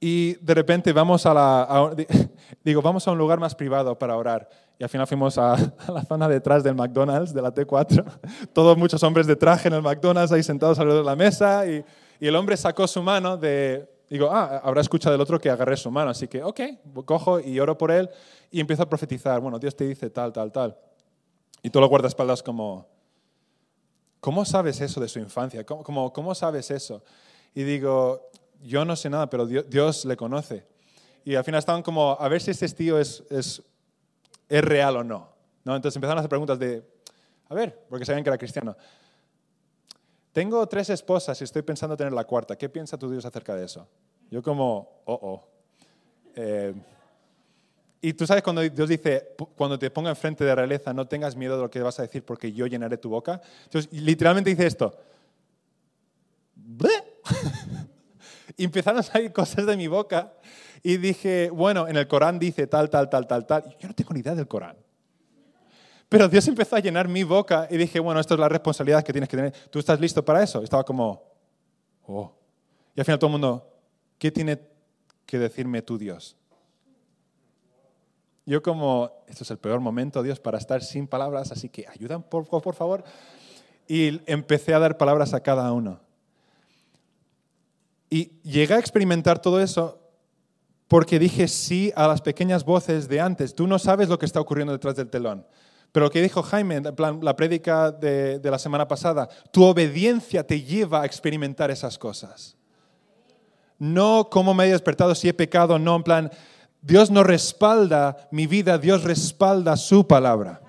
Y 0.00 0.34
de 0.44 0.54
repente 0.54 0.92
vamos 0.92 1.24
a 1.24 1.34
la, 1.34 1.94
digo, 2.64 2.82
vamos 2.82 3.06
a 3.06 3.12
un 3.12 3.18
lugar 3.18 3.38
más 3.38 3.54
privado 3.54 3.96
para 3.96 4.16
orar. 4.16 4.48
Y 4.76 4.82
al 4.82 4.88
final 4.88 5.06
fuimos 5.06 5.38
a, 5.38 5.54
la 5.94 6.02
zona 6.02 6.28
detrás 6.28 6.64
del 6.64 6.74
McDonald's, 6.74 7.32
de 7.32 7.40
la 7.40 7.54
T4. 7.54 8.04
Todos 8.52 8.76
muchos 8.76 9.00
hombres 9.04 9.28
de 9.28 9.36
traje 9.36 9.68
en 9.68 9.74
el 9.74 9.82
McDonald's 9.82 10.32
ahí 10.32 10.42
sentados 10.42 10.80
alrededor 10.80 11.04
de 11.04 11.10
la 11.10 11.14
mesa. 11.14 11.64
Y 11.64 11.84
el 12.18 12.34
hombre 12.34 12.56
sacó 12.56 12.88
su 12.88 13.04
mano 13.04 13.36
de... 13.36 13.97
Digo, 14.10 14.30
ah, 14.30 14.60
habrá 14.64 14.80
escuchado 14.80 15.12
del 15.12 15.20
otro 15.20 15.38
que 15.38 15.50
agarré 15.50 15.76
su 15.76 15.90
mano. 15.90 16.10
Así 16.10 16.28
que, 16.28 16.42
ok, 16.42 16.60
cojo 17.04 17.40
y 17.40 17.60
oro 17.60 17.76
por 17.76 17.90
él 17.90 18.08
y 18.50 18.60
empiezo 18.60 18.82
a 18.82 18.88
profetizar. 18.88 19.40
Bueno, 19.40 19.58
Dios 19.58 19.76
te 19.76 19.86
dice 19.86 20.10
tal, 20.10 20.32
tal, 20.32 20.50
tal. 20.50 20.76
Y 21.62 21.70
tú 21.70 21.80
lo 21.80 21.88
guardaespaldas 21.88 22.42
como, 22.42 22.86
¿cómo 24.20 24.44
sabes 24.44 24.80
eso 24.80 25.00
de 25.00 25.08
su 25.08 25.18
infancia? 25.18 25.64
¿Cómo, 25.64 25.82
cómo, 25.82 26.12
cómo 26.12 26.34
sabes 26.34 26.70
eso? 26.70 27.02
Y 27.54 27.64
digo, 27.64 28.30
yo 28.62 28.84
no 28.84 28.96
sé 28.96 29.10
nada, 29.10 29.28
pero 29.28 29.46
Dios, 29.46 29.68
Dios 29.68 30.04
le 30.04 30.16
conoce. 30.16 30.66
Y 31.24 31.34
al 31.34 31.44
final 31.44 31.58
estaban 31.58 31.82
como, 31.82 32.16
a 32.18 32.28
ver 32.28 32.40
si 32.40 32.50
este 32.50 32.68
tío 32.68 32.98
es, 32.98 33.22
es, 33.30 33.62
es 34.48 34.64
real 34.64 34.96
o 34.96 35.04
no. 35.04 35.28
¿no? 35.64 35.76
Entonces 35.76 35.96
empezaron 35.96 36.18
a 36.18 36.20
hacer 36.20 36.30
preguntas 36.30 36.58
de, 36.58 36.82
a 37.48 37.54
ver, 37.54 37.84
porque 37.88 38.04
sabían 38.04 38.24
que 38.24 38.30
era 38.30 38.38
cristiano. 38.38 38.76
Tengo 40.38 40.64
tres 40.68 40.88
esposas 40.90 41.40
y 41.40 41.42
estoy 41.42 41.62
pensando 41.62 41.96
tener 41.96 42.12
la 42.12 42.22
cuarta. 42.22 42.56
¿Qué 42.56 42.68
piensa 42.68 42.96
tu 42.96 43.10
Dios 43.10 43.24
acerca 43.24 43.56
de 43.56 43.64
eso? 43.64 43.88
Yo 44.30 44.40
como, 44.40 45.02
oh, 45.04 45.18
oh. 45.20 45.48
Eh, 46.36 46.72
y 48.00 48.12
tú 48.12 48.24
sabes 48.24 48.44
cuando 48.44 48.62
Dios 48.62 48.88
dice, 48.88 49.34
cuando 49.56 49.76
te 49.76 49.90
ponga 49.90 50.10
enfrente 50.10 50.44
de 50.44 50.54
realeza, 50.54 50.94
no 50.94 51.08
tengas 51.08 51.34
miedo 51.34 51.56
de 51.56 51.62
lo 51.62 51.68
que 51.68 51.82
vas 51.82 51.98
a 51.98 52.02
decir 52.02 52.24
porque 52.24 52.52
yo 52.52 52.68
llenaré 52.68 52.98
tu 52.98 53.08
boca. 53.08 53.40
Entonces, 53.64 53.92
literalmente 53.92 54.50
dice 54.50 54.68
esto. 54.68 54.96
Y 58.56 58.64
empezaron 58.64 59.00
a 59.00 59.02
salir 59.02 59.32
cosas 59.32 59.66
de 59.66 59.76
mi 59.76 59.88
boca 59.88 60.34
y 60.84 60.98
dije, 60.98 61.50
bueno, 61.50 61.88
en 61.88 61.96
el 61.96 62.06
Corán 62.06 62.38
dice 62.38 62.68
tal, 62.68 62.90
tal, 62.90 63.10
tal, 63.10 63.26
tal, 63.26 63.44
tal. 63.44 63.76
Yo 63.80 63.88
no 63.88 63.94
tengo 63.94 64.14
ni 64.14 64.20
idea 64.20 64.36
del 64.36 64.46
Corán. 64.46 64.76
Pero 66.08 66.28
Dios 66.28 66.48
empezó 66.48 66.76
a 66.76 66.80
llenar 66.80 67.06
mi 67.06 67.22
boca 67.22 67.68
y 67.70 67.76
dije, 67.76 68.00
bueno, 68.00 68.20
esto 68.20 68.34
es 68.34 68.40
la 68.40 68.48
responsabilidad 68.48 69.04
que 69.04 69.12
tienes 69.12 69.28
que 69.28 69.36
tener. 69.36 69.52
¿Tú 69.70 69.78
estás 69.78 70.00
listo 70.00 70.24
para 70.24 70.42
eso? 70.42 70.60
Y 70.60 70.64
estaba 70.64 70.84
como, 70.84 71.22
oh. 72.06 72.32
Y 72.94 73.00
al 73.00 73.04
final 73.04 73.18
todo 73.18 73.28
el 73.28 73.32
mundo, 73.32 73.70
¿qué 74.18 74.30
tiene 74.30 74.58
que 75.26 75.38
decirme 75.38 75.82
tu 75.82 75.98
Dios? 75.98 76.36
Yo 78.46 78.62
como, 78.62 79.10
esto 79.26 79.44
es 79.44 79.50
el 79.50 79.58
peor 79.58 79.80
momento, 79.80 80.22
Dios, 80.22 80.40
para 80.40 80.56
estar 80.56 80.82
sin 80.82 81.06
palabras, 81.06 81.52
así 81.52 81.68
que 81.68 81.86
ayudan, 81.86 82.22
por, 82.22 82.46
por 82.46 82.74
favor. 82.74 83.04
Y 83.86 84.22
empecé 84.30 84.72
a 84.72 84.78
dar 84.78 84.96
palabras 84.96 85.34
a 85.34 85.40
cada 85.40 85.70
uno. 85.72 86.00
Y 88.08 88.40
llegué 88.42 88.72
a 88.72 88.78
experimentar 88.78 89.42
todo 89.42 89.60
eso 89.60 90.00
porque 90.88 91.18
dije 91.18 91.46
sí 91.46 91.92
a 91.94 92.08
las 92.08 92.22
pequeñas 92.22 92.64
voces 92.64 93.08
de 93.08 93.20
antes. 93.20 93.54
Tú 93.54 93.66
no 93.66 93.78
sabes 93.78 94.08
lo 94.08 94.18
que 94.18 94.24
está 94.24 94.40
ocurriendo 94.40 94.72
detrás 94.72 94.96
del 94.96 95.10
telón. 95.10 95.46
Pero 95.92 96.06
lo 96.06 96.10
que 96.10 96.22
dijo 96.22 96.42
Jaime, 96.42 96.82
la 97.22 97.36
prédica 97.36 97.90
de, 97.90 98.38
de 98.38 98.50
la 98.50 98.58
semana 98.58 98.86
pasada, 98.86 99.28
tu 99.50 99.64
obediencia 99.64 100.46
te 100.46 100.62
lleva 100.62 101.02
a 101.02 101.06
experimentar 101.06 101.70
esas 101.70 101.98
cosas. 101.98 102.56
No 103.78 104.28
como 104.30 104.54
me 104.54 104.66
he 104.66 104.72
despertado 104.72 105.14
si 105.14 105.28
he 105.28 105.34
pecado, 105.34 105.78
no, 105.78 105.96
en 105.96 106.02
plan, 106.02 106.30
Dios 106.82 107.10
no 107.10 107.24
respalda 107.24 108.28
mi 108.30 108.46
vida, 108.46 108.78
Dios 108.78 109.04
respalda 109.04 109.76
su 109.76 110.06
palabra. 110.06 110.60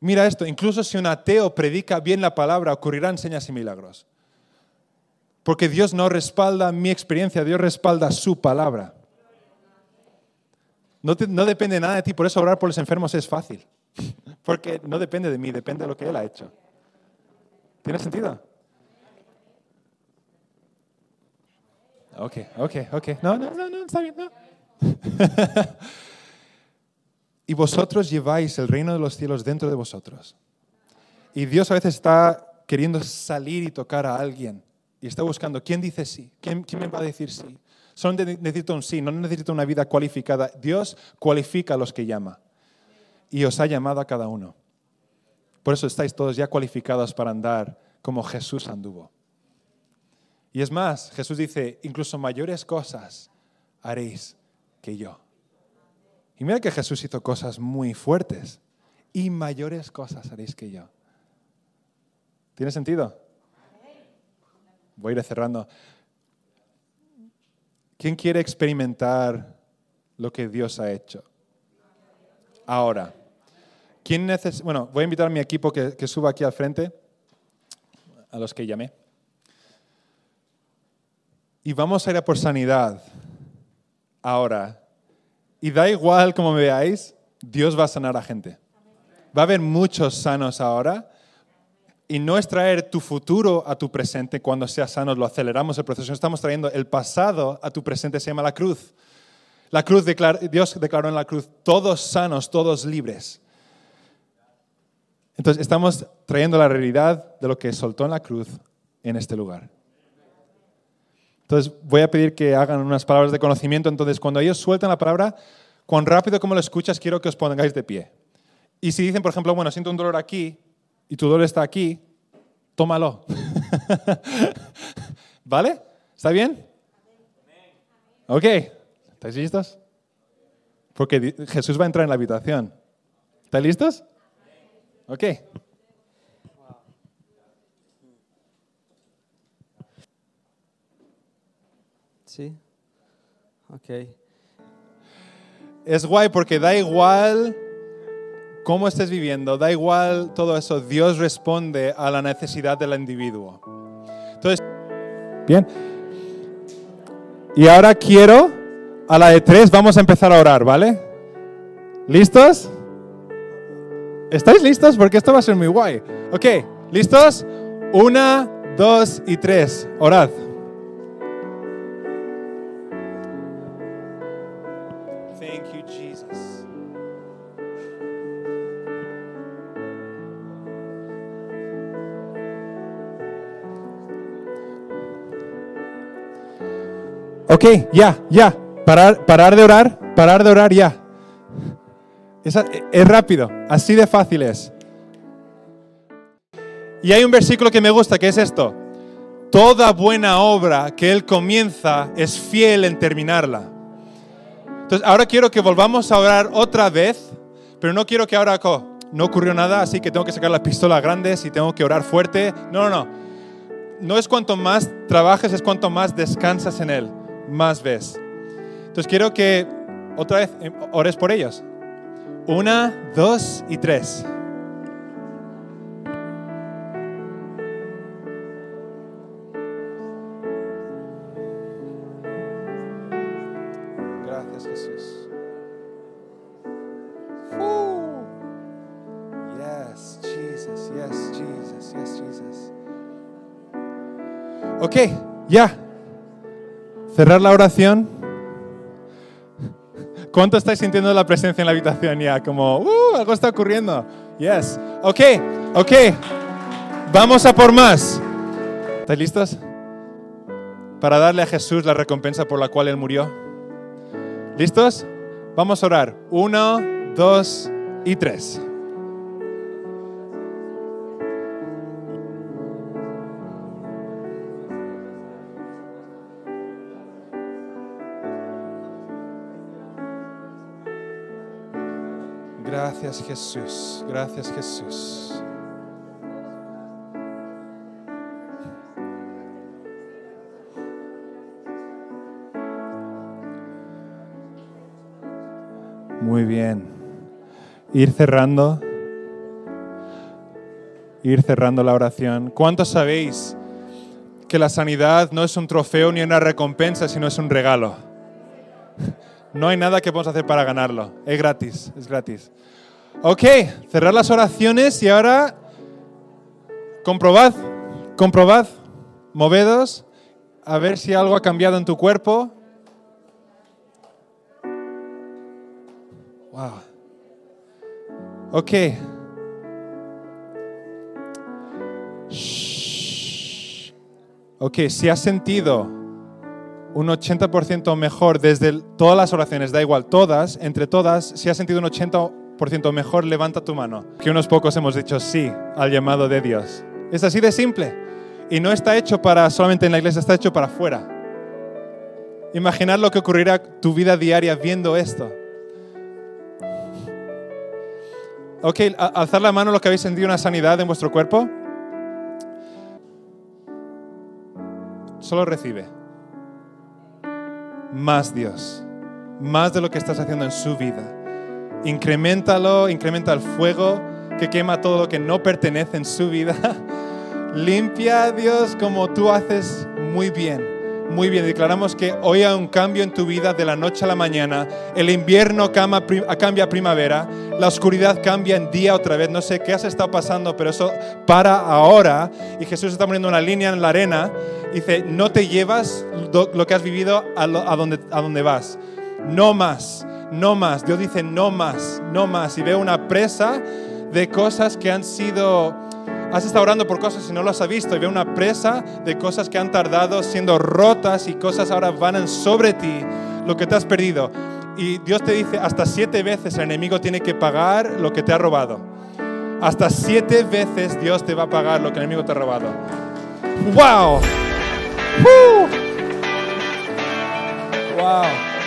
Mira 0.00 0.26
esto, 0.26 0.46
incluso 0.46 0.84
si 0.84 0.96
un 0.96 1.06
ateo 1.06 1.54
predica 1.54 1.98
bien 2.00 2.20
la 2.20 2.34
palabra, 2.34 2.72
ocurrirán 2.72 3.18
señas 3.18 3.48
y 3.48 3.52
milagros. 3.52 4.06
Porque 5.42 5.68
Dios 5.68 5.92
no 5.92 6.08
respalda 6.08 6.70
mi 6.72 6.90
experiencia, 6.90 7.42
Dios 7.42 7.60
respalda 7.60 8.10
su 8.10 8.40
palabra. 8.40 8.94
No, 11.08 11.16
te- 11.16 11.26
no 11.26 11.46
depende 11.46 11.80
nada 11.80 11.94
de 11.94 12.02
ti, 12.02 12.12
por 12.12 12.26
eso 12.26 12.38
orar 12.38 12.58
por 12.58 12.68
los 12.68 12.76
enfermos 12.76 13.14
es 13.14 13.26
fácil. 13.26 13.66
Porque 14.44 14.78
no 14.84 14.98
depende 14.98 15.30
de 15.30 15.38
mí, 15.38 15.50
depende 15.50 15.84
de 15.84 15.88
lo 15.88 15.96
que 15.96 16.06
Él 16.06 16.14
ha 16.14 16.22
hecho. 16.22 16.52
¿Tiene 17.80 17.98
sentido? 17.98 18.38
Ok, 22.18 22.36
ok, 22.58 22.74
ok. 22.92 23.08
No, 23.22 23.38
no, 23.38 23.50
no, 23.54 23.70
no, 23.70 23.86
está 23.86 24.02
bien, 24.02 24.16
no. 24.18 24.30
y 27.46 27.54
vosotros 27.54 28.10
lleváis 28.10 28.58
el 28.58 28.68
reino 28.68 28.92
de 28.92 28.98
los 28.98 29.16
cielos 29.16 29.42
dentro 29.42 29.70
de 29.70 29.76
vosotros. 29.76 30.36
Y 31.32 31.46
Dios 31.46 31.70
a 31.70 31.74
veces 31.74 31.94
está 31.94 32.64
queriendo 32.66 33.02
salir 33.02 33.64
y 33.64 33.70
tocar 33.70 34.04
a 34.04 34.16
alguien. 34.16 34.62
Y 35.00 35.06
está 35.06 35.22
buscando, 35.22 35.64
¿quién 35.64 35.80
dice 35.80 36.04
sí? 36.04 36.30
¿Quién, 36.42 36.62
quién 36.64 36.80
me 36.80 36.88
va 36.88 36.98
a 36.98 37.02
decir 37.02 37.30
sí? 37.30 37.56
Solo 37.98 38.24
ne- 38.24 38.38
necesito 38.40 38.74
un 38.74 38.82
sí, 38.84 39.02
no 39.02 39.10
necesito 39.10 39.52
una 39.52 39.64
vida 39.64 39.84
cualificada. 39.88 40.52
Dios 40.62 40.96
cualifica 41.18 41.74
a 41.74 41.76
los 41.76 41.92
que 41.92 42.06
llama. 42.06 42.38
Y 43.28 43.42
os 43.42 43.58
ha 43.58 43.66
llamado 43.66 44.00
a 44.00 44.06
cada 44.06 44.28
uno. 44.28 44.54
Por 45.64 45.74
eso 45.74 45.88
estáis 45.88 46.14
todos 46.14 46.36
ya 46.36 46.46
cualificados 46.46 47.12
para 47.12 47.32
andar 47.32 47.76
como 48.00 48.22
Jesús 48.22 48.68
anduvo. 48.68 49.10
Y 50.52 50.62
es 50.62 50.70
más, 50.70 51.10
Jesús 51.10 51.38
dice, 51.38 51.80
incluso 51.82 52.18
mayores 52.18 52.64
cosas 52.64 53.32
haréis 53.82 54.36
que 54.80 54.96
yo. 54.96 55.18
Y 56.36 56.44
mira 56.44 56.60
que 56.60 56.70
Jesús 56.70 57.02
hizo 57.02 57.20
cosas 57.20 57.58
muy 57.58 57.94
fuertes. 57.94 58.60
Y 59.12 59.28
mayores 59.28 59.90
cosas 59.90 60.30
haréis 60.30 60.54
que 60.54 60.70
yo. 60.70 60.88
¿Tiene 62.54 62.70
sentido? 62.70 63.20
Voy 64.94 65.14
a 65.14 65.16
ir 65.16 65.24
cerrando. 65.24 65.66
¿Quién 67.98 68.14
quiere 68.14 68.38
experimentar 68.38 69.56
lo 70.16 70.32
que 70.32 70.48
Dios 70.48 70.78
ha 70.78 70.90
hecho? 70.90 71.24
Ahora. 72.64 73.12
¿Quién 74.04 74.24
neces 74.24 74.62
bueno, 74.62 74.88
voy 74.92 75.02
a 75.02 75.04
invitar 75.04 75.26
a 75.26 75.30
mi 75.30 75.40
equipo 75.40 75.70
que, 75.70 75.94
que 75.94 76.06
suba 76.06 76.30
aquí 76.30 76.44
al 76.44 76.52
frente, 76.52 76.92
a 78.30 78.38
los 78.38 78.54
que 78.54 78.66
llamé. 78.66 78.92
Y 81.62 81.72
vamos 81.72 82.06
a 82.06 82.10
ir 82.10 82.16
a 82.16 82.24
por 82.24 82.38
sanidad. 82.38 83.02
Ahora. 84.22 84.82
Y 85.60 85.70
da 85.72 85.90
igual 85.90 86.32
como 86.34 86.52
me 86.52 86.62
veáis, 86.62 87.14
Dios 87.42 87.78
va 87.78 87.84
a 87.84 87.88
sanar 87.88 88.16
a 88.16 88.22
gente. 88.22 88.58
Va 89.36 89.42
a 89.42 89.44
haber 89.44 89.60
muchos 89.60 90.14
sanos 90.14 90.60
ahora. 90.60 91.10
Y 92.10 92.18
no 92.18 92.38
es 92.38 92.48
traer 92.48 92.88
tu 92.88 93.00
futuro 93.00 93.62
a 93.66 93.76
tu 93.76 93.90
presente 93.90 94.40
cuando 94.40 94.66
seas 94.66 94.92
sano, 94.92 95.14
lo 95.14 95.26
aceleramos 95.26 95.76
el 95.76 95.84
proceso. 95.84 96.10
Estamos 96.14 96.40
trayendo 96.40 96.70
el 96.70 96.86
pasado 96.86 97.60
a 97.62 97.70
tu 97.70 97.84
presente, 97.84 98.18
se 98.18 98.30
llama 98.30 98.42
la 98.42 98.54
cruz. 98.54 98.94
La 99.70 99.84
cruz, 99.84 100.06
Dios 100.50 100.80
declaró 100.80 101.10
en 101.10 101.14
la 101.14 101.26
cruz, 101.26 101.50
todos 101.62 102.00
sanos, 102.00 102.50
todos 102.50 102.86
libres. 102.86 103.42
Entonces, 105.36 105.60
estamos 105.60 106.06
trayendo 106.24 106.56
la 106.56 106.66
realidad 106.66 107.38
de 107.38 107.46
lo 107.46 107.58
que 107.58 107.72
soltó 107.74 108.06
en 108.06 108.10
la 108.12 108.20
cruz 108.20 108.48
en 109.02 109.16
este 109.16 109.36
lugar. 109.36 109.68
Entonces, 111.42 111.72
voy 111.82 112.00
a 112.00 112.10
pedir 112.10 112.34
que 112.34 112.54
hagan 112.54 112.80
unas 112.80 113.04
palabras 113.04 113.32
de 113.32 113.38
conocimiento. 113.38 113.90
Entonces, 113.90 114.18
cuando 114.18 114.40
ellos 114.40 114.56
sueltan 114.56 114.88
la 114.88 114.98
palabra, 114.98 115.36
cuán 115.84 116.06
rápido 116.06 116.40
como 116.40 116.54
lo 116.54 116.60
escuchas, 116.60 116.98
quiero 116.98 117.20
que 117.20 117.28
os 117.28 117.36
pongáis 117.36 117.74
de 117.74 117.82
pie. 117.82 118.10
Y 118.80 118.92
si 118.92 119.02
dicen, 119.02 119.20
por 119.20 119.30
ejemplo, 119.30 119.54
bueno, 119.54 119.70
siento 119.70 119.90
un 119.90 119.96
dolor 119.98 120.16
aquí 120.16 120.58
y 121.08 121.16
tu 121.16 121.26
dolor 121.26 121.44
está 121.44 121.62
aquí, 121.62 122.00
tómalo. 122.74 123.24
¿Vale? 125.44 125.80
¿Está 126.14 126.30
bien? 126.30 126.66
Ok. 128.26 128.44
¿Estáis 128.44 129.36
listos? 129.36 129.78
Porque 130.92 131.34
Jesús 131.48 131.78
va 131.78 131.84
a 131.84 131.86
entrar 131.86 132.02
en 132.04 132.08
la 132.10 132.14
habitación. 132.14 132.72
¿Estáis 133.44 133.64
listos? 133.64 134.04
Ok. 135.06 135.24
Sí. 142.26 142.54
Ok. 143.70 144.08
Es 145.86 146.04
guay 146.04 146.28
porque 146.28 146.58
da 146.58 146.76
igual 146.76 147.56
cómo 148.64 148.88
estés 148.88 149.10
viviendo, 149.10 149.58
da 149.58 149.70
igual 149.70 150.32
todo 150.34 150.56
eso, 150.56 150.80
Dios 150.80 151.18
responde 151.18 151.94
a 151.96 152.10
la 152.10 152.22
necesidad 152.22 152.78
del 152.78 152.94
individuo. 152.94 153.60
Entonces, 154.34 154.64
bien. 155.46 155.66
Y 157.56 157.66
ahora 157.66 157.94
quiero, 157.94 158.50
a 159.08 159.18
la 159.18 159.30
de 159.30 159.40
tres, 159.40 159.70
vamos 159.70 159.96
a 159.96 160.00
empezar 160.00 160.32
a 160.32 160.40
orar, 160.40 160.64
¿vale? 160.64 161.00
¿Listos? 162.06 162.70
¿Estáis 164.30 164.62
listos? 164.62 164.96
Porque 164.96 165.16
esto 165.16 165.32
va 165.32 165.38
a 165.38 165.42
ser 165.42 165.56
muy 165.56 165.66
guay. 165.66 166.02
Ok, 166.32 166.44
¿listos? 166.92 167.46
Una, 167.92 168.48
dos 168.76 169.22
y 169.26 169.36
tres. 169.36 169.88
Orad. 169.98 170.30
Ok, 187.48 187.64
ya, 187.92 188.18
ya. 188.30 188.54
Parar, 188.84 189.24
parar 189.26 189.56
de 189.56 189.64
orar, 189.64 190.14
parar 190.14 190.44
de 190.44 190.50
orar 190.50 190.72
ya. 190.72 190.96
Es, 192.44 192.56
es 192.92 193.08
rápido, 193.08 193.50
así 193.68 193.94
de 193.94 194.06
fácil 194.06 194.42
es. 194.42 194.72
Y 197.02 197.12
hay 197.12 197.24
un 197.24 197.30
versículo 197.30 197.70
que 197.70 197.80
me 197.80 197.90
gusta, 197.90 198.18
que 198.18 198.28
es 198.28 198.38
esto. 198.38 198.74
Toda 199.50 199.92
buena 199.92 200.38
obra 200.40 200.90
que 200.94 201.10
Él 201.10 201.24
comienza 201.24 202.10
es 202.16 202.38
fiel 202.38 202.84
en 202.84 202.98
terminarla. 202.98 203.62
Entonces, 204.82 205.06
ahora 205.06 205.26
quiero 205.26 205.50
que 205.50 205.60
volvamos 205.60 206.10
a 206.12 206.18
orar 206.18 206.50
otra 206.52 206.90
vez, 206.90 207.30
pero 207.80 207.92
no 207.92 208.04
quiero 208.04 208.26
que 208.26 208.36
ahora 208.36 208.58
co, 208.58 208.84
no 209.12 209.24
ocurrió 209.24 209.54
nada, 209.54 209.80
así 209.80 210.00
que 210.00 210.10
tengo 210.10 210.24
que 210.24 210.32
sacar 210.32 210.50
las 210.50 210.60
pistolas 210.60 211.02
grandes 211.02 211.44
y 211.44 211.50
tengo 211.50 211.74
que 211.74 211.84
orar 211.84 212.02
fuerte. 212.02 212.52
No, 212.72 212.88
no, 212.88 212.90
no. 212.90 213.08
No 214.00 214.18
es 214.18 214.28
cuanto 214.28 214.56
más 214.56 214.90
trabajes, 215.08 215.52
es 215.52 215.62
cuanto 215.62 215.90
más 215.90 216.14
descansas 216.14 216.80
en 216.80 216.90
Él, 216.90 217.10
más 217.48 217.82
ves. 217.82 218.18
Entonces 218.86 219.06
quiero 219.06 219.32
que 219.32 219.66
otra 220.16 220.38
vez 220.38 220.50
em, 220.60 220.72
ores 220.92 221.16
por 221.16 221.30
ellos. 221.30 221.62
Una, 222.46 223.12
dos 223.14 223.64
y 223.68 223.76
tres. 223.76 224.24
Gracias 234.26 234.66
Jesús. 234.66 235.28
Uh. 237.58 238.24
Yes, 239.58 240.18
Jesus, 240.22 240.90
yes, 240.94 241.30
Jesus, 241.32 241.94
yes, 241.94 242.22
Jesus. 242.22 242.72
Ok, 244.80 244.96
ya. 245.48 245.87
Cerrar 247.18 247.40
la 247.40 247.50
oración. 247.50 248.08
¿Cuánto 250.30 250.56
estáis 250.56 250.78
sintiendo 250.78 251.12
la 251.12 251.26
presencia 251.26 251.62
en 251.62 251.66
la 251.66 251.72
habitación 251.72 252.20
ya? 252.20 252.40
Como, 252.40 252.78
uh, 252.78 253.16
algo 253.16 253.32
está 253.32 253.48
ocurriendo. 253.48 254.06
Yes. 254.38 254.78
Ok, 255.02 255.18
ok. 255.74 255.92
Vamos 257.12 257.44
a 257.44 257.52
por 257.52 257.72
más. 257.72 258.22
¿Estáis 259.00 259.18
listos? 259.18 259.58
Para 261.00 261.18
darle 261.18 261.42
a 261.42 261.46
Jesús 261.46 261.84
la 261.84 261.92
recompensa 261.92 262.44
por 262.44 262.60
la 262.60 262.68
cual 262.68 262.86
Él 262.86 262.96
murió. 262.96 263.28
¿Listos? 264.56 265.04
Vamos 265.56 265.82
a 265.82 265.86
orar. 265.86 266.14
Uno, 266.30 266.80
dos 267.16 267.68
y 268.04 268.14
tres. 268.14 268.62
Gracias 282.90 283.22
Jesús, 283.22 284.04
gracias 284.08 284.50
Jesús. 284.50 285.42
Muy 296.22 296.44
bien. 296.44 296.82
Ir 297.92 298.10
cerrando. 298.10 298.80
Ir 301.22 301.42
cerrando 301.42 301.84
la 301.84 301.92
oración. 301.92 302.48
¿Cuántos 302.48 302.88
sabéis 302.88 303.54
que 304.48 304.58
la 304.58 304.70
sanidad 304.70 305.30
no 305.30 305.44
es 305.44 305.54
un 305.58 305.66
trofeo 305.66 306.10
ni 306.10 306.22
una 306.22 306.40
recompensa, 306.40 307.06
sino 307.06 307.26
es 307.26 307.36
un 307.36 307.50
regalo? 307.50 307.96
No 309.54 309.66
hay 309.66 309.78
nada 309.78 310.02
que 310.02 310.12
podamos 310.12 310.28
hacer 310.28 310.44
para 310.44 310.62
ganarlo. 310.62 311.10
Es 311.24 311.38
gratis, 311.38 311.90
es 311.96 312.06
gratis. 312.06 312.52
Ok, 313.20 313.42
cerrar 313.88 314.14
las 314.14 314.30
oraciones 314.30 315.02
y 315.02 315.08
ahora 315.08 315.56
comprobad, 317.04 317.52
comprobad, 318.16 318.68
movedos, 319.32 320.04
a 320.64 320.78
ver 320.78 320.96
si 320.98 321.14
algo 321.14 321.34
ha 321.34 321.42
cambiado 321.42 321.76
en 321.78 321.84
tu 321.84 321.96
cuerpo. 321.96 322.52
Wow. 326.52 326.74
Ok. 328.52 328.70
Shh. 332.30 333.92
Ok, 334.60 334.78
si 334.88 335.08
has 335.08 335.18
sentido 335.18 335.88
un 336.94 337.08
80% 337.08 337.96
mejor 337.96 338.38
desde 338.38 338.80
todas 338.96 339.16
las 339.16 339.32
oraciones, 339.32 339.72
da 339.72 339.82
igual, 339.82 340.06
todas, 340.06 340.56
entre 340.62 340.86
todas, 340.86 341.24
si 341.34 341.48
has 341.48 341.56
sentido 341.56 341.80
un 341.80 341.86
80% 341.86 342.47
mejor, 342.92 343.24
levanta 343.24 343.60
tu 343.62 343.74
mano. 343.74 344.04
Que 344.20 344.30
unos 344.30 344.46
pocos 344.48 344.76
hemos 344.76 344.94
dicho 344.94 345.18
sí 345.20 345.52
al 345.76 345.90
llamado 345.90 346.28
de 346.28 346.40
Dios. 346.40 346.84
Es 347.12 347.24
así 347.24 347.40
de 347.40 347.52
simple. 347.52 347.94
Y 348.50 348.60
no 348.60 348.72
está 348.72 348.96
hecho 348.96 349.20
para 349.20 349.48
solamente 349.50 349.86
en 349.86 349.92
la 349.92 349.98
iglesia, 349.98 350.20
está 350.20 350.34
hecho 350.34 350.52
para 350.52 350.66
afuera. 350.66 351.06
Imaginar 352.54 352.98
lo 352.98 353.10
que 353.10 353.18
ocurrirá 353.18 353.58
tu 353.58 353.92
vida 353.94 354.16
diaria 354.16 354.54
viendo 354.56 354.96
esto. 354.96 355.30
Ok, 358.62 358.80
alzar 358.96 359.40
la 359.40 359.52
mano 359.52 359.70
lo 359.70 359.80
que 359.80 359.88
habéis 359.88 360.00
sentido 360.00 360.26
una 360.26 360.38
sanidad 360.38 360.80
en 360.80 360.86
vuestro 360.86 361.12
cuerpo. 361.12 361.48
Solo 365.20 365.44
recibe. 365.44 365.86
Más 367.92 368.34
Dios. 368.34 368.84
Más 369.40 369.72
de 369.72 369.80
lo 369.80 369.90
que 369.90 369.98
estás 369.98 370.18
haciendo 370.18 370.44
en 370.44 370.50
su 370.50 370.76
vida. 370.76 371.17
Incrementalo, 371.84 372.88
incrementa 372.88 373.32
el 373.32 373.40
fuego 373.40 374.00
que 374.38 374.50
quema 374.50 374.80
todo 374.80 374.98
lo 374.98 375.08
que 375.08 375.18
no 375.18 375.42
pertenece 375.42 375.96
en 375.96 376.04
su 376.04 376.30
vida. 376.30 376.54
Limpia 377.54 378.24
a 378.24 378.32
Dios 378.32 378.76
como 378.78 379.08
tú 379.08 379.30
haces 379.30 379.86
muy 380.12 380.30
bien. 380.30 380.78
Muy 381.10 381.30
bien, 381.30 381.46
declaramos 381.46 381.96
que 381.96 382.12
hoy 382.22 382.42
hay 382.42 382.54
un 382.54 382.68
cambio 382.68 383.02
en 383.02 383.14
tu 383.14 383.24
vida 383.24 383.54
de 383.54 383.64
la 383.64 383.76
noche 383.76 384.04
a 384.04 384.08
la 384.08 384.14
mañana. 384.14 384.68
El 384.94 385.08
invierno 385.08 385.72
cambia 385.72 386.64
a 386.64 386.68
primavera. 386.68 387.26
La 387.58 387.66
oscuridad 387.66 388.22
cambia 388.22 388.56
en 388.56 388.70
día 388.70 388.94
otra 388.94 389.16
vez. 389.16 389.30
No 389.30 389.40
sé 389.40 389.60
qué 389.60 389.72
has 389.72 389.84
estado 389.84 390.10
pasando, 390.10 390.54
pero 390.54 390.68
eso 390.68 390.92
para 391.26 391.58
ahora. 391.58 392.30
Y 392.60 392.66
Jesús 392.66 392.92
está 392.92 393.06
poniendo 393.06 393.26
una 393.26 393.40
línea 393.40 393.70
en 393.70 393.80
la 393.80 393.88
arena. 393.88 394.30
Dice, 394.74 395.02
no 395.02 395.32
te 395.32 395.48
llevas 395.48 396.04
lo 396.30 396.66
que 396.66 396.74
has 396.74 396.82
vivido 396.82 397.24
a 397.34 397.46
donde, 397.46 397.98
a 398.10 398.20
donde 398.20 398.42
vas. 398.42 398.78
No 399.26 399.54
más, 399.54 400.06
no 400.32 400.54
más. 400.54 400.84
Dios 400.84 400.98
dice, 400.98 401.22
no 401.22 401.50
más, 401.50 402.02
no 402.12 402.26
más. 402.26 402.58
Y 402.58 402.62
veo 402.62 402.78
una 402.78 403.08
presa 403.08 403.60
de 404.12 404.28
cosas 404.28 404.76
que 404.76 404.90
han 404.90 405.04
sido 405.04 405.74
Has 406.30 406.44
estado 406.44 406.62
orando 406.62 406.86
por 406.86 406.98
cosas 406.98 407.26
y 407.30 407.32
no 407.32 407.42
las 407.42 407.62
has 407.62 407.68
visto 407.68 407.96
y 407.96 407.98
veo 407.98 408.10
una 408.10 408.34
presa 408.34 408.84
de 409.02 409.16
cosas 409.16 409.48
que 409.48 409.56
han 409.56 409.72
tardado 409.72 410.22
siendo 410.22 410.58
rotas 410.58 411.26
y 411.26 411.34
cosas 411.34 411.70
ahora 411.70 411.90
van 411.90 412.28
sobre 412.28 412.74
ti, 412.74 413.00
lo 413.46 413.56
que 413.56 413.66
te 413.66 413.74
has 413.74 413.86
perdido. 413.86 414.30
Y 414.76 414.98
Dios 414.98 415.22
te 415.22 415.32
dice, 415.32 415.58
hasta 415.58 415.86
siete 415.86 416.22
veces 416.22 416.54
el 416.56 416.64
enemigo 416.64 417.00
tiene 417.00 417.22
que 417.22 417.34
pagar 417.34 417.98
lo 417.98 418.12
que 418.12 418.22
te 418.22 418.34
ha 418.34 418.38
robado. 418.38 418.78
Hasta 419.62 419.88
siete 419.88 420.44
veces 420.44 421.00
Dios 421.00 421.24
te 421.24 421.34
va 421.34 421.44
a 421.44 421.50
pagar 421.50 421.80
lo 421.80 421.92
que 421.92 421.98
el 421.98 422.04
enemigo 422.04 422.26
te 422.26 422.32
ha 422.32 422.34
robado. 422.34 422.66
¡Wow! 423.72 424.20
¡Wow! 427.98 428.57